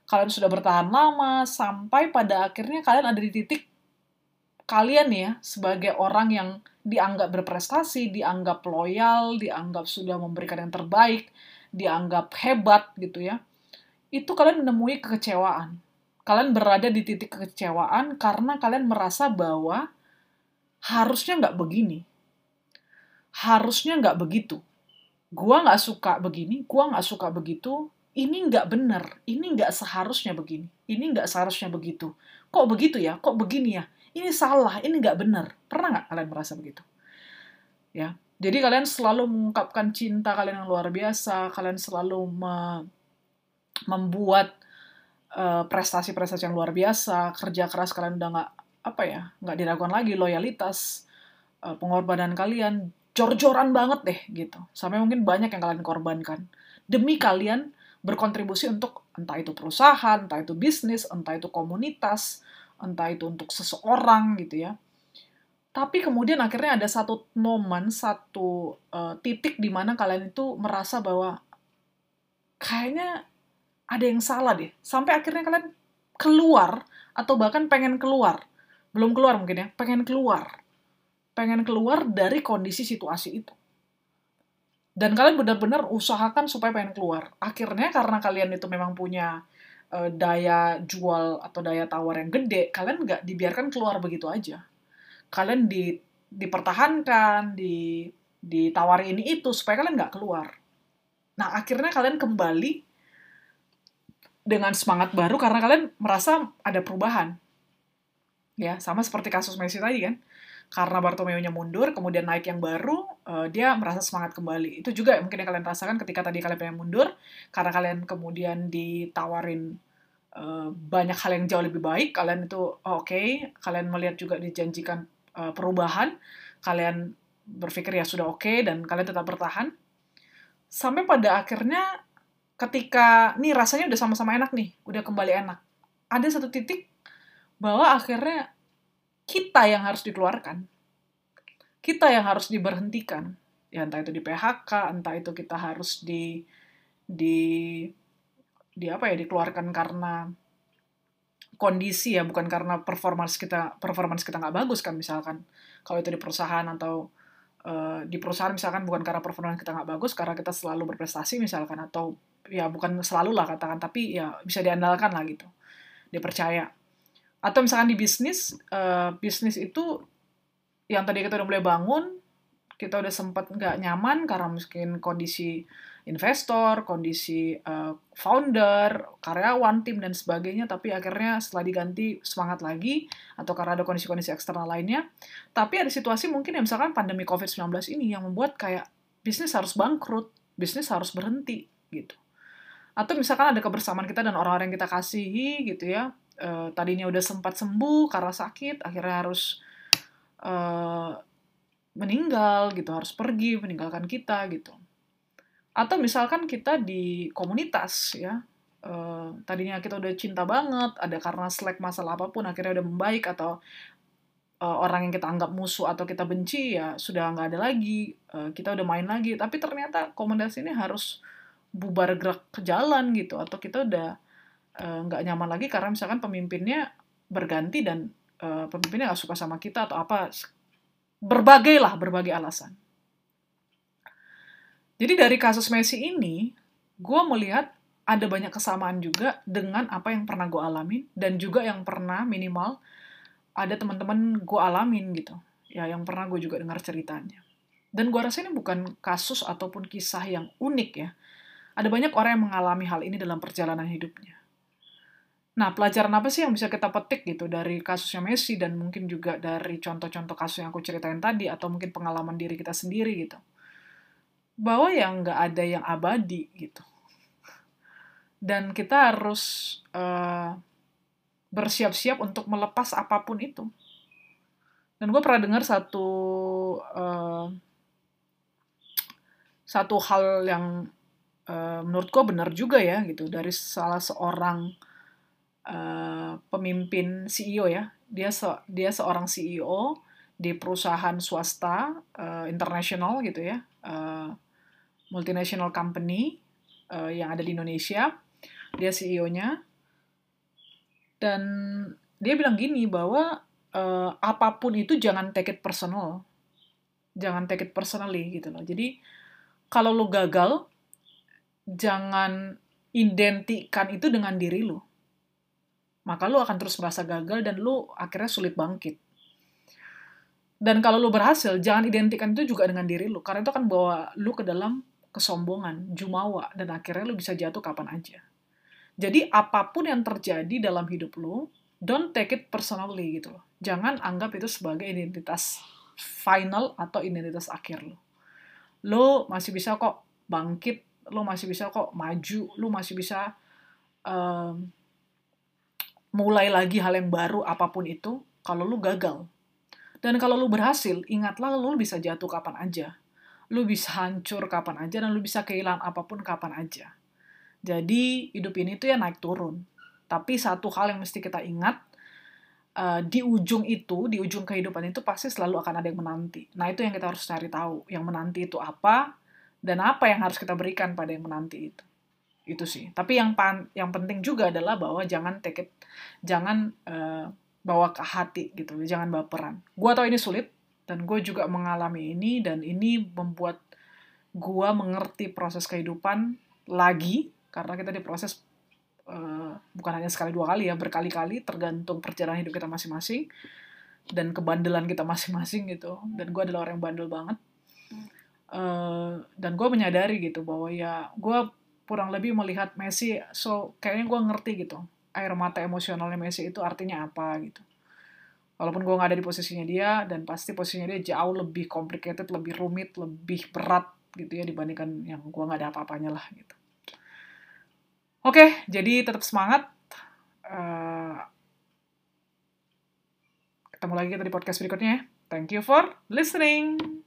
kalian 0.06 0.30
sudah 0.30 0.50
bertahan 0.50 0.88
lama 0.90 1.46
sampai 1.46 2.10
pada 2.10 2.50
akhirnya 2.50 2.82
kalian 2.84 3.06
ada 3.10 3.20
di 3.20 3.30
titik 3.30 3.66
kalian 4.66 5.08
ya 5.12 5.30
sebagai 5.44 5.98
orang 5.98 6.28
yang 6.32 6.48
dianggap 6.82 7.30
berprestasi, 7.30 8.10
dianggap 8.10 8.64
loyal, 8.66 9.38
dianggap 9.38 9.86
sudah 9.86 10.18
memberikan 10.18 10.58
yang 10.66 10.72
terbaik, 10.74 11.30
dianggap 11.70 12.34
hebat 12.42 12.90
gitu 12.98 13.22
ya. 13.22 13.38
Itu 14.10 14.34
kalian 14.34 14.66
menemui 14.66 14.98
kekecewaan 14.98 15.78
kalian 16.22 16.54
berada 16.54 16.86
di 16.86 17.02
titik 17.02 17.34
kekecewaan 17.34 18.14
karena 18.14 18.58
kalian 18.62 18.86
merasa 18.86 19.26
bahwa 19.26 19.90
harusnya 20.82 21.38
nggak 21.38 21.58
begini. 21.58 22.06
Harusnya 23.34 23.98
nggak 23.98 24.18
begitu. 24.18 24.62
gua 25.32 25.64
nggak 25.64 25.80
suka 25.80 26.20
begini, 26.20 26.60
gua 26.68 26.92
nggak 26.92 27.06
suka 27.08 27.32
begitu, 27.32 27.88
ini 28.12 28.44
nggak 28.48 28.66
benar, 28.68 29.04
ini 29.24 29.56
nggak 29.56 29.72
seharusnya 29.72 30.36
begini, 30.36 30.68
ini 30.84 31.16
nggak 31.16 31.24
seharusnya 31.24 31.72
begitu. 31.72 32.12
Kok 32.52 32.66
begitu 32.68 33.00
ya? 33.00 33.16
Kok 33.16 33.40
begini 33.40 33.80
ya? 33.80 33.88
Ini 34.12 34.28
salah, 34.28 34.84
ini 34.84 35.00
nggak 35.00 35.16
benar. 35.16 35.56
Pernah 35.64 35.88
nggak 35.96 36.06
kalian 36.12 36.28
merasa 36.28 36.52
begitu? 36.52 36.84
Ya, 37.96 38.16
jadi 38.42 38.58
kalian 38.60 38.84
selalu 38.84 39.24
mengungkapkan 39.28 39.94
cinta 39.96 40.36
kalian 40.36 40.64
yang 40.64 40.68
luar 40.68 40.92
biasa, 40.92 41.54
kalian 41.54 41.78
selalu 41.80 42.26
me 42.28 42.56
membuat 43.88 44.52
eh, 45.32 45.64
prestasi-prestasi 45.66 46.44
uh, 46.44 46.46
yang 46.50 46.54
luar 46.54 46.70
biasa, 46.76 47.32
kerja 47.34 47.66
keras 47.66 47.96
kalian 47.96 48.20
udah 48.20 48.30
nggak 48.34 48.50
apa 48.82 49.02
ya, 49.08 49.20
nggak 49.40 49.56
diragukan 49.56 49.92
lagi 49.94 50.12
loyalitas, 50.18 51.08
uh, 51.64 51.78
pengorbanan 51.78 52.36
kalian 52.36 52.92
jor-joran 53.16 53.70
banget 53.70 54.00
deh 54.04 54.20
gitu. 54.44 54.60
Sampai 54.76 54.98
mungkin 54.98 55.22
banyak 55.22 55.48
yang 55.48 55.62
kalian 55.62 55.82
korbankan 55.86 56.50
demi 56.90 57.16
kalian 57.16 57.72
berkontribusi 58.02 58.66
untuk 58.66 59.06
entah 59.14 59.38
itu 59.38 59.54
perusahaan, 59.54 60.18
entah 60.18 60.42
itu 60.42 60.52
bisnis, 60.58 61.06
entah 61.06 61.38
itu 61.38 61.46
komunitas, 61.48 62.42
entah 62.82 63.08
itu 63.14 63.30
untuk 63.30 63.54
seseorang 63.54 64.34
gitu 64.42 64.66
ya. 64.66 64.74
Tapi 65.72 66.04
kemudian 66.04 66.42
akhirnya 66.42 66.76
ada 66.76 66.88
satu 66.90 67.30
momen, 67.38 67.88
satu 67.88 68.76
uh, 68.92 69.16
titik 69.24 69.56
di 69.56 69.72
mana 69.72 69.96
kalian 69.96 70.34
itu 70.34 70.58
merasa 70.60 71.00
bahwa 71.00 71.40
kayaknya 72.60 73.24
ada 73.88 74.04
yang 74.04 74.20
salah 74.20 74.52
deh. 74.52 74.68
Sampai 74.84 75.16
akhirnya 75.16 75.46
kalian 75.46 75.66
keluar 76.20 76.84
atau 77.16 77.38
bahkan 77.40 77.70
pengen 77.72 77.96
keluar. 77.96 78.44
Belum 78.92 79.16
keluar 79.16 79.40
mungkin 79.40 79.64
ya, 79.64 79.66
pengen 79.78 80.04
keluar. 80.04 80.60
Pengen 81.32 81.64
keluar 81.64 82.04
dari 82.04 82.44
kondisi 82.44 82.84
situasi 82.84 83.30
itu 83.32 83.54
dan 84.92 85.16
kalian 85.16 85.40
benar-benar 85.40 85.88
usahakan 85.88 86.44
supaya 86.44 86.72
pengen 86.76 86.92
keluar. 86.92 87.32
Akhirnya 87.40 87.88
karena 87.88 88.20
kalian 88.20 88.52
itu 88.52 88.68
memang 88.68 88.92
punya 88.92 89.40
uh, 89.88 90.12
daya 90.12 90.80
jual 90.84 91.40
atau 91.40 91.60
daya 91.64 91.88
tawar 91.88 92.20
yang 92.20 92.28
gede, 92.28 92.68
kalian 92.68 93.08
nggak 93.08 93.24
dibiarkan 93.24 93.72
keluar 93.72 93.96
begitu 94.04 94.28
aja. 94.28 94.68
Kalian 95.32 95.64
di, 95.64 95.96
dipertahankan, 96.28 97.56
di, 97.56 98.04
ditawari 98.44 99.16
ini 99.16 99.40
itu 99.40 99.48
supaya 99.56 99.80
kalian 99.80 99.96
nggak 99.96 100.12
keluar. 100.12 100.60
Nah 101.40 101.56
akhirnya 101.56 101.88
kalian 101.88 102.20
kembali 102.20 102.84
dengan 104.44 104.76
semangat 104.76 105.16
baru 105.16 105.40
karena 105.40 105.58
kalian 105.64 105.84
merasa 105.96 106.52
ada 106.60 106.84
perubahan. 106.84 107.40
Ya, 108.60 108.76
sama 108.76 109.00
seperti 109.00 109.32
kasus 109.32 109.56
Messi 109.56 109.80
tadi 109.80 110.04
kan 110.04 110.20
karena 110.72 111.04
Bartomeu-nya 111.04 111.52
mundur, 111.52 111.92
kemudian 111.92 112.24
naik 112.24 112.48
yang 112.48 112.56
baru, 112.56 113.04
uh, 113.28 113.44
dia 113.52 113.76
merasa 113.76 114.00
semangat 114.00 114.32
kembali. 114.32 114.80
Itu 114.80 114.88
juga 114.96 115.20
mungkin 115.20 115.44
yang 115.44 115.48
kalian 115.52 115.66
rasakan 115.68 116.00
ketika 116.00 116.24
tadi 116.24 116.40
kalian 116.40 116.56
pengen 116.56 116.76
mundur, 116.80 117.12
karena 117.52 117.68
kalian 117.68 117.98
kemudian 118.08 118.72
ditawarin 118.72 119.76
uh, 120.32 120.72
banyak 120.72 121.12
hal 121.12 121.36
yang 121.36 121.44
jauh 121.44 121.60
lebih 121.60 121.84
baik, 121.84 122.16
kalian 122.16 122.48
itu 122.48 122.56
oh, 122.56 122.80
oke, 122.88 123.04
okay. 123.04 123.52
kalian 123.60 123.92
melihat 123.92 124.16
juga 124.16 124.40
dijanjikan 124.40 125.04
uh, 125.36 125.52
perubahan, 125.52 126.16
kalian 126.64 127.12
berpikir 127.44 127.92
ya 127.92 128.08
sudah 128.08 128.32
oke, 128.32 128.40
okay, 128.40 128.64
dan 128.64 128.80
kalian 128.80 129.12
tetap 129.12 129.28
bertahan. 129.28 129.76
Sampai 130.72 131.04
pada 131.04 131.44
akhirnya 131.44 132.00
ketika, 132.56 133.36
nih 133.36 133.52
rasanya 133.52 133.92
udah 133.92 134.00
sama-sama 134.00 134.40
enak 134.40 134.56
nih, 134.56 134.72
udah 134.88 135.04
kembali 135.04 135.32
enak. 135.36 135.60
Ada 136.08 136.40
satu 136.40 136.48
titik 136.48 136.88
bahwa 137.60 137.92
akhirnya 137.92 138.56
kita 139.26 139.68
yang 139.70 139.82
harus 139.86 140.02
dikeluarkan. 140.04 140.66
Kita 141.82 142.10
yang 142.10 142.26
harus 142.26 142.50
diberhentikan. 142.50 143.34
Ya 143.72 143.88
entah 143.88 144.04
itu 144.04 144.12
di 144.12 144.20
PHK, 144.20 144.92
entah 144.92 145.14
itu 145.16 145.32
kita 145.32 145.56
harus 145.56 146.04
di 146.04 146.44
di 147.08 147.88
di 148.72 148.86
apa 148.88 149.12
ya 149.12 149.16
dikeluarkan 149.20 149.68
karena 149.72 150.28
kondisi 151.60 152.16
ya 152.18 152.26
bukan 152.26 152.48
karena 152.48 152.80
performance 152.82 153.38
kita 153.38 153.76
performance 153.78 154.26
kita 154.26 154.40
nggak 154.40 154.64
bagus 154.64 154.80
kan 154.82 154.96
misalkan 154.96 155.46
kalau 155.86 156.02
itu 156.02 156.10
di 156.10 156.18
perusahaan 156.18 156.64
atau 156.66 157.12
uh, 157.68 158.02
di 158.02 158.18
perusahaan 158.18 158.50
misalkan 158.50 158.82
bukan 158.82 159.06
karena 159.06 159.22
performance 159.22 159.60
kita 159.62 159.70
nggak 159.76 159.88
bagus 159.94 160.16
karena 160.16 160.34
kita 160.34 160.50
selalu 160.50 160.90
berprestasi 160.94 161.38
misalkan 161.38 161.78
atau 161.78 162.18
ya 162.50 162.66
bukan 162.66 162.98
selalu 163.06 163.30
lah 163.36 163.46
katakan 163.46 163.78
tapi 163.78 164.18
ya 164.18 164.34
bisa 164.42 164.64
diandalkan 164.64 165.14
lah 165.14 165.22
gitu 165.22 165.46
dipercaya 166.10 166.66
atau 167.42 167.60
misalkan 167.60 167.90
di 167.90 167.98
bisnis 167.98 168.54
uh, 168.70 169.12
bisnis 169.18 169.58
itu 169.58 169.98
yang 170.86 171.02
tadi 171.02 171.26
kita 171.26 171.36
udah 171.36 171.46
mulai 171.46 171.64
bangun 171.64 172.22
kita 172.78 172.98
udah 172.98 173.12
sempat 173.14 173.50
nggak 173.50 173.78
nyaman 173.78 174.26
karena 174.26 174.50
mungkin 174.50 174.98
kondisi 174.98 175.62
investor, 176.02 176.82
kondisi 176.82 177.54
uh, 177.54 177.94
founder, 178.10 179.06
karyawan, 179.22 179.86
tim 179.86 180.02
dan 180.02 180.10
sebagainya, 180.10 180.66
tapi 180.66 180.90
akhirnya 180.90 181.38
setelah 181.38 181.62
diganti 181.62 182.18
semangat 182.26 182.58
lagi 182.58 183.06
atau 183.38 183.54
karena 183.54 183.78
ada 183.78 183.86
kondisi-kondisi 183.86 184.34
eksternal 184.34 184.66
lainnya. 184.66 185.06
Tapi 185.54 185.78
ada 185.78 185.90
situasi 185.94 186.26
mungkin 186.26 186.58
yang 186.58 186.66
misalkan 186.66 186.90
pandemi 186.90 187.22
COVID-19 187.22 187.70
ini 187.94 188.18
yang 188.18 188.26
membuat 188.26 188.58
kayak 188.58 188.90
bisnis 189.22 189.54
harus 189.54 189.78
bangkrut, 189.78 190.34
bisnis 190.58 190.90
harus 190.90 191.14
berhenti 191.14 191.70
gitu. 191.94 192.18
Atau 192.98 193.14
misalkan 193.14 193.54
ada 193.54 193.62
kebersamaan 193.62 194.10
kita 194.10 194.26
dan 194.26 194.34
orang-orang 194.34 194.68
yang 194.68 194.82
kita 194.82 194.90
kasihi 194.90 195.62
gitu 195.70 195.86
ya, 195.86 196.10
uh, 196.40 196.72
tadinya 196.72 197.10
udah 197.10 197.20
sempat 197.20 197.58
sembuh 197.58 198.08
karena 198.08 198.32
sakit, 198.32 198.80
akhirnya 198.80 199.16
harus 199.26 199.60
uh, 200.40 201.18
meninggal 201.92 202.72
gitu, 202.72 202.90
harus 202.92 203.12
pergi 203.12 203.60
meninggalkan 203.60 204.08
kita 204.08 204.48
gitu. 204.48 204.72
Atau 205.72 206.00
misalkan 206.00 206.48
kita 206.48 206.80
di 206.80 207.28
komunitas 207.32 208.16
ya, 208.16 208.40
uh, 208.84 209.36
tadinya 209.44 209.80
kita 209.80 210.00
udah 210.00 210.12
cinta 210.16 210.48
banget, 210.48 210.96
ada 210.96 211.16
karena 211.20 211.48
selek 211.48 211.80
masalah 211.80 212.16
apa 212.16 212.32
pun 212.32 212.48
akhirnya 212.48 212.80
udah 212.80 212.86
membaik 212.86 213.28
atau 213.28 213.60
uh, 214.62 214.76
orang 214.80 215.08
yang 215.08 215.12
kita 215.12 215.28
anggap 215.28 215.50
musuh 215.52 215.90
atau 215.90 216.06
kita 216.06 216.22
benci 216.24 216.78
ya 216.78 216.96
sudah 216.96 217.34
nggak 217.34 217.52
ada 217.52 217.58
lagi, 217.58 218.14
uh, 218.32 218.54
kita 218.54 218.72
udah 218.78 218.86
main 218.86 219.04
lagi, 219.04 219.36
tapi 219.36 219.58
ternyata 219.60 220.16
komunitas 220.16 220.56
ini 220.56 220.72
harus 220.72 221.20
bubar 221.72 222.14
gerak 222.20 222.44
ke 222.52 222.60
jalan 222.60 223.16
gitu 223.16 223.40
atau 223.40 223.56
kita 223.56 223.88
udah 223.88 224.20
nggak 224.80 225.20
uh, 225.20 225.26
nyaman 225.28 225.48
lagi 225.52 225.68
karena 225.68 225.92
misalkan 225.92 226.20
pemimpinnya 226.22 226.96
berganti 227.28 227.84
dan 227.84 228.08
uh, 228.40 228.68
pemimpinnya 228.72 229.12
nggak 229.12 229.20
suka 229.20 229.36
sama 229.36 229.60
kita 229.60 229.84
atau 229.84 230.00
apa 230.00 230.32
berbagai 231.22 231.76
lah 231.78 231.94
berbagai 231.94 232.34
alasan. 232.34 232.74
Jadi 234.98 235.18
dari 235.18 235.34
kasus 235.34 235.66
Messi 235.70 235.98
ini, 235.98 236.54
gue 236.98 237.20
melihat 237.26 237.74
ada 238.02 238.26
banyak 238.26 238.50
kesamaan 238.50 238.98
juga 239.02 239.42
dengan 239.46 239.86
apa 239.90 240.10
yang 240.10 240.26
pernah 240.26 240.46
gue 240.46 240.62
alamin 240.62 241.02
dan 241.14 241.38
juga 241.38 241.62
yang 241.62 241.86
pernah 241.86 242.26
minimal 242.26 242.78
ada 243.54 243.74
teman-teman 243.78 244.42
gue 244.42 244.60
alamin 244.60 245.14
gitu. 245.14 245.34
Ya 245.70 245.88
yang 245.88 246.06
pernah 246.06 246.26
gue 246.30 246.38
juga 246.42 246.58
dengar 246.58 246.78
ceritanya. 246.82 247.40
Dan 247.92 248.08
gue 248.08 248.20
rasa 248.20 248.42
ini 248.42 248.50
bukan 248.54 248.98
kasus 249.04 249.44
ataupun 249.44 249.86
kisah 249.86 250.24
yang 250.26 250.46
unik 250.58 250.90
ya. 250.96 251.10
Ada 251.72 251.88
banyak 251.88 252.12
orang 252.12 252.30
yang 252.36 252.44
mengalami 252.50 252.84
hal 252.86 253.00
ini 253.02 253.16
dalam 253.16 253.40
perjalanan 253.40 253.88
hidupnya. 253.88 254.41
Nah, 255.52 255.76
pelajaran 255.76 256.12
apa 256.16 256.32
sih 256.32 256.48
yang 256.48 256.56
bisa 256.56 256.72
kita 256.72 256.88
petik 256.88 257.28
gitu 257.28 257.44
dari 257.44 257.84
kasusnya 257.84 258.24
Messi 258.24 258.56
dan 258.56 258.72
mungkin 258.72 259.04
juga 259.04 259.36
dari 259.36 259.76
contoh-contoh 259.76 260.32
kasus 260.32 260.64
yang 260.64 260.72
aku 260.72 260.80
ceritain 260.80 261.20
tadi 261.20 261.44
atau 261.44 261.68
mungkin 261.68 261.92
pengalaman 261.92 262.40
diri 262.40 262.56
kita 262.56 262.72
sendiri 262.72 263.12
gitu. 263.28 263.36
Bahwa 264.56 264.88
yang 264.88 265.20
nggak 265.20 265.38
ada 265.52 265.62
yang 265.64 265.84
abadi 265.84 266.48
gitu. 266.56 266.80
Dan 268.40 268.72
kita 268.72 269.12
harus 269.12 269.42
uh, 269.92 270.56
bersiap-siap 271.52 272.16
untuk 272.24 272.48
melepas 272.48 272.96
apa 272.96 273.20
pun 273.20 273.36
itu. 273.36 273.68
Dan 274.96 275.12
gue 275.12 275.20
pernah 275.20 275.44
dengar 275.44 275.62
satu 275.68 276.08
uh, 276.80 277.52
satu 279.68 279.96
hal 280.00 280.48
yang 280.48 280.64
uh, 281.48 281.80
menurut 281.84 282.08
gue 282.08 282.24
benar 282.24 282.48
juga 282.56 282.80
ya 282.80 283.04
gitu 283.04 283.28
dari 283.28 283.52
salah 283.52 284.00
seorang 284.00 284.72
uh, 285.66 286.38
pemimpin 286.50 287.26
CEO 287.30 287.70
ya. 287.70 287.92
Dia 288.12 288.28
se 288.28 288.48
dia 288.68 288.92
seorang 288.92 289.24
CEO 289.24 289.96
di 290.36 290.52
perusahaan 290.58 291.16
swasta 291.22 292.02
uh, 292.18 292.46
internasional 292.50 293.22
gitu 293.22 293.46
ya, 293.46 293.62
uh, 293.86 294.34
multinational 295.14 295.70
company 295.70 296.42
uh, 296.90 297.08
yang 297.08 297.30
ada 297.30 297.46
di 297.46 297.54
Indonesia. 297.54 298.10
Dia 298.72 298.88
CEO-nya 298.88 299.60
dan 301.20 301.42
dia 302.18 302.34
bilang 302.34 302.56
gini 302.56 302.88
bahwa 302.88 303.44
uh, 303.76 304.10
apa 304.18 304.58
pun 304.58 304.74
itu 304.74 304.98
jangan 304.98 305.30
take 305.30 305.54
it 305.54 305.60
personal, 305.60 306.24
jangan 307.14 307.46
take 307.46 307.68
it 307.68 307.72
personally 307.76 308.32
gitu 308.34 308.50
loh. 308.50 308.64
Jadi 308.64 308.98
kalau 309.68 309.92
lo 309.94 310.08
gagal, 310.08 310.66
jangan 311.68 312.56
identikan 312.92 313.88
itu 313.88 314.10
dengan 314.12 314.36
diri 314.36 314.66
lo 314.66 314.91
maka 316.02 316.26
lu 316.26 316.38
akan 316.42 316.56
terus 316.58 316.78
merasa 316.82 317.06
gagal 317.06 317.46
dan 317.46 317.58
lu 317.58 317.86
akhirnya 317.94 318.30
sulit 318.30 318.54
bangkit. 318.58 318.98
Dan 320.62 320.78
kalau 320.78 321.02
lu 321.02 321.10
berhasil, 321.10 321.58
jangan 321.58 321.90
identikan 321.90 322.30
itu 322.30 322.54
juga 322.54 322.70
dengan 322.70 322.86
diri 322.86 323.10
lu, 323.10 323.18
karena 323.18 323.42
itu 323.42 323.50
akan 323.50 323.66
bawa 323.66 324.14
lu 324.14 324.30
ke 324.30 324.46
dalam 324.46 324.82
kesombongan, 325.10 325.90
jumawa, 325.90 326.54
dan 326.54 326.70
akhirnya 326.70 327.02
lu 327.10 327.18
bisa 327.18 327.34
jatuh 327.34 327.58
kapan 327.58 327.98
aja. 327.98 328.22
Jadi 328.94 329.26
apa 329.26 329.74
pun 329.74 329.90
yang 329.90 330.06
terjadi 330.06 330.62
dalam 330.62 330.86
hidup 330.86 331.18
lu, 331.18 331.50
don't 331.82 332.14
take 332.14 332.30
it 332.30 332.42
personally 332.46 333.18
gitu 333.18 333.34
loh. 333.34 333.42
Jangan 333.58 333.98
anggap 333.98 334.38
itu 334.38 334.46
sebagai 334.46 334.86
identitas 334.86 335.58
final 335.98 336.78
atau 336.78 337.02
identitas 337.02 337.50
akhir 337.50 337.82
lo. 337.82 337.98
Lo 338.86 339.26
masih 339.26 339.50
bisa 339.50 339.74
kok 339.74 340.06
bangkit, 340.30 341.10
lo 341.10 341.26
masih 341.26 341.50
bisa 341.50 341.74
kok 341.74 341.90
maju, 341.90 342.40
lo 342.54 342.66
masih 342.70 342.94
bisa 342.94 343.34
um, 344.06 344.70
mulai 346.12 346.52
lagi 346.52 346.78
hal 346.78 346.94
yang 346.94 347.08
baru 347.08 347.40
apa 347.42 347.72
pun 347.72 347.88
itu 347.88 348.20
kalau 348.44 348.68
lo 348.68 348.76
gagal. 348.78 349.24
Dan 350.02 350.18
kalau 350.18 350.34
lo 350.34 350.50
berhasil, 350.50 351.00
ingatlah 351.08 351.54
lo 351.56 351.72
bisa 351.78 351.96
jatuh 351.96 352.28
kapan 352.28 352.68
aja. 352.68 352.98
Lo 353.48 353.64
bisa 353.64 354.02
hancur 354.02 354.44
kapan 354.50 354.86
aja 354.88 355.00
dan 355.00 355.14
lo 355.14 355.20
bisa 355.22 355.46
kehilangan 355.46 355.80
apa 355.80 356.02
pun 356.04 356.20
kapan 356.20 356.52
aja. 356.58 356.92
Jadi 357.62 358.34
hidup 358.34 358.54
ini 358.58 358.76
tuh 358.76 358.90
ya 358.90 358.96
naik 358.98 359.22
turun. 359.22 359.62
Tapi 360.10 360.36
satu 360.36 360.68
hal 360.74 360.92
yang 360.92 361.00
mesti 361.00 361.22
kita 361.22 361.40
ingat, 361.40 361.78
uh, 362.74 363.00
di 363.00 363.22
ujung 363.22 363.62
itu, 363.62 364.10
di 364.10 364.18
ujung 364.18 364.42
kehidupan 364.42 364.90
itu 364.90 365.00
pasti 365.06 365.30
selalu 365.30 365.62
akan 365.62 365.74
ada 365.80 365.86
yang 365.86 366.02
menanti. 366.02 366.50
Nah, 366.58 366.68
itu 366.68 366.82
yang 366.82 366.92
kita 366.92 367.14
harus 367.14 367.22
cari 367.24 367.48
tahu. 367.48 367.86
Yang 367.88 368.04
menanti 368.04 368.40
itu 368.50 368.58
apa 368.58 369.14
dan 369.62 369.78
apa 369.78 370.10
yang 370.10 370.26
harus 370.26 370.36
kita 370.36 370.58
berikan 370.58 370.98
pada 370.98 371.14
yang 371.14 371.24
menanti 371.24 371.70
itu. 371.70 371.84
Itu 372.42 372.66
sih. 372.66 372.90
Tapi 372.90 373.18
yang 373.18 373.38
pan, 373.38 373.70
yang 373.72 373.94
penting 373.94 374.20
juga 374.20 374.50
adalah 374.50 374.74
bahwa 374.74 375.02
jangan 375.06 375.38
take 375.38 375.66
it, 375.66 375.70
jangan 376.24 376.74
uh, 376.88 377.30
bawa 377.62 377.94
ke 377.94 378.02
hati 378.02 378.50
gitu, 378.58 378.78
jangan 378.82 379.10
baperan. 379.10 379.62
Gua 379.78 379.94
tahu 379.94 380.10
ini 380.10 380.18
sulit 380.18 380.50
dan 380.82 381.06
gue 381.06 381.18
juga 381.22 381.46
mengalami 381.46 382.12
ini 382.12 382.42
dan 382.42 382.66
ini 382.66 382.98
membuat 383.00 383.62
gua 384.34 384.74
mengerti 384.74 385.30
proses 385.30 385.70
kehidupan 385.70 386.34
lagi 386.66 387.30
karena 387.54 387.78
kita 387.78 387.94
diproses 387.94 388.42
uh, 389.06 389.54
bukan 389.76 389.92
hanya 390.02 390.10
sekali 390.10 390.32
dua 390.32 390.54
kali 390.54 390.70
ya 390.70 390.74
berkali-kali 390.74 391.44
tergantung 391.44 392.00
perjalanan 392.00 392.42
hidup 392.42 392.54
kita 392.56 392.68
masing-masing 392.70 393.28
dan 394.10 394.34
kebandelan 394.34 394.88
kita 394.88 395.06
masing-masing 395.06 395.70
gitu 395.70 396.00
dan 396.18 396.32
gue 396.32 396.42
adalah 396.42 396.66
orang 396.66 396.80
yang 396.80 396.84
bandel 396.84 397.08
banget 397.12 397.38
uh, 398.50 399.22
dan 399.38 399.52
gue 399.54 399.68
menyadari 399.68 400.18
gitu 400.18 400.42
bahwa 400.42 400.72
ya 400.72 401.12
gue 401.14 401.38
kurang 401.92 402.08
lebih 402.08 402.32
melihat 402.32 402.72
Messi 402.80 403.20
so 403.36 403.76
kayaknya 403.84 404.08
gue 404.08 404.20
ngerti 404.32 404.52
gitu 404.64 404.80
air 405.12 405.36
mata 405.36 405.60
emosionalnya 405.60 406.16
Messi 406.16 406.48
itu 406.48 406.64
artinya 406.64 407.04
apa 407.04 407.36
gitu 407.44 407.60
walaupun 408.56 408.80
gue 408.80 408.94
nggak 408.96 409.08
ada 409.12 409.18
di 409.20 409.24
posisinya 409.24 409.64
dia 409.68 410.08
dan 410.08 410.24
pasti 410.24 410.56
posisinya 410.56 410.88
dia 410.88 411.12
jauh 411.12 411.36
lebih 411.36 411.68
complicated 411.68 412.32
lebih 412.32 412.56
rumit 412.56 412.96
lebih 412.96 413.52
berat 413.52 413.92
gitu 414.16 414.40
ya 414.40 414.48
dibandingkan 414.48 415.04
yang 415.04 415.20
gue 415.20 415.42
nggak 415.44 415.60
ada 415.60 415.68
apa-apanya 415.68 416.16
lah 416.16 416.24
gitu 416.32 416.56
Oke, 418.22 418.54
jadi 418.70 419.02
tetap 419.02 419.26
semangat. 419.26 419.66
Uh, 420.46 421.18
ketemu 423.74 423.94
lagi 423.98 424.08
kita 424.14 424.22
di 424.22 424.30
podcast 424.30 424.62
berikutnya. 424.62 425.10
Thank 425.26 425.50
you 425.50 425.58
for 425.58 425.90
listening. 426.06 427.01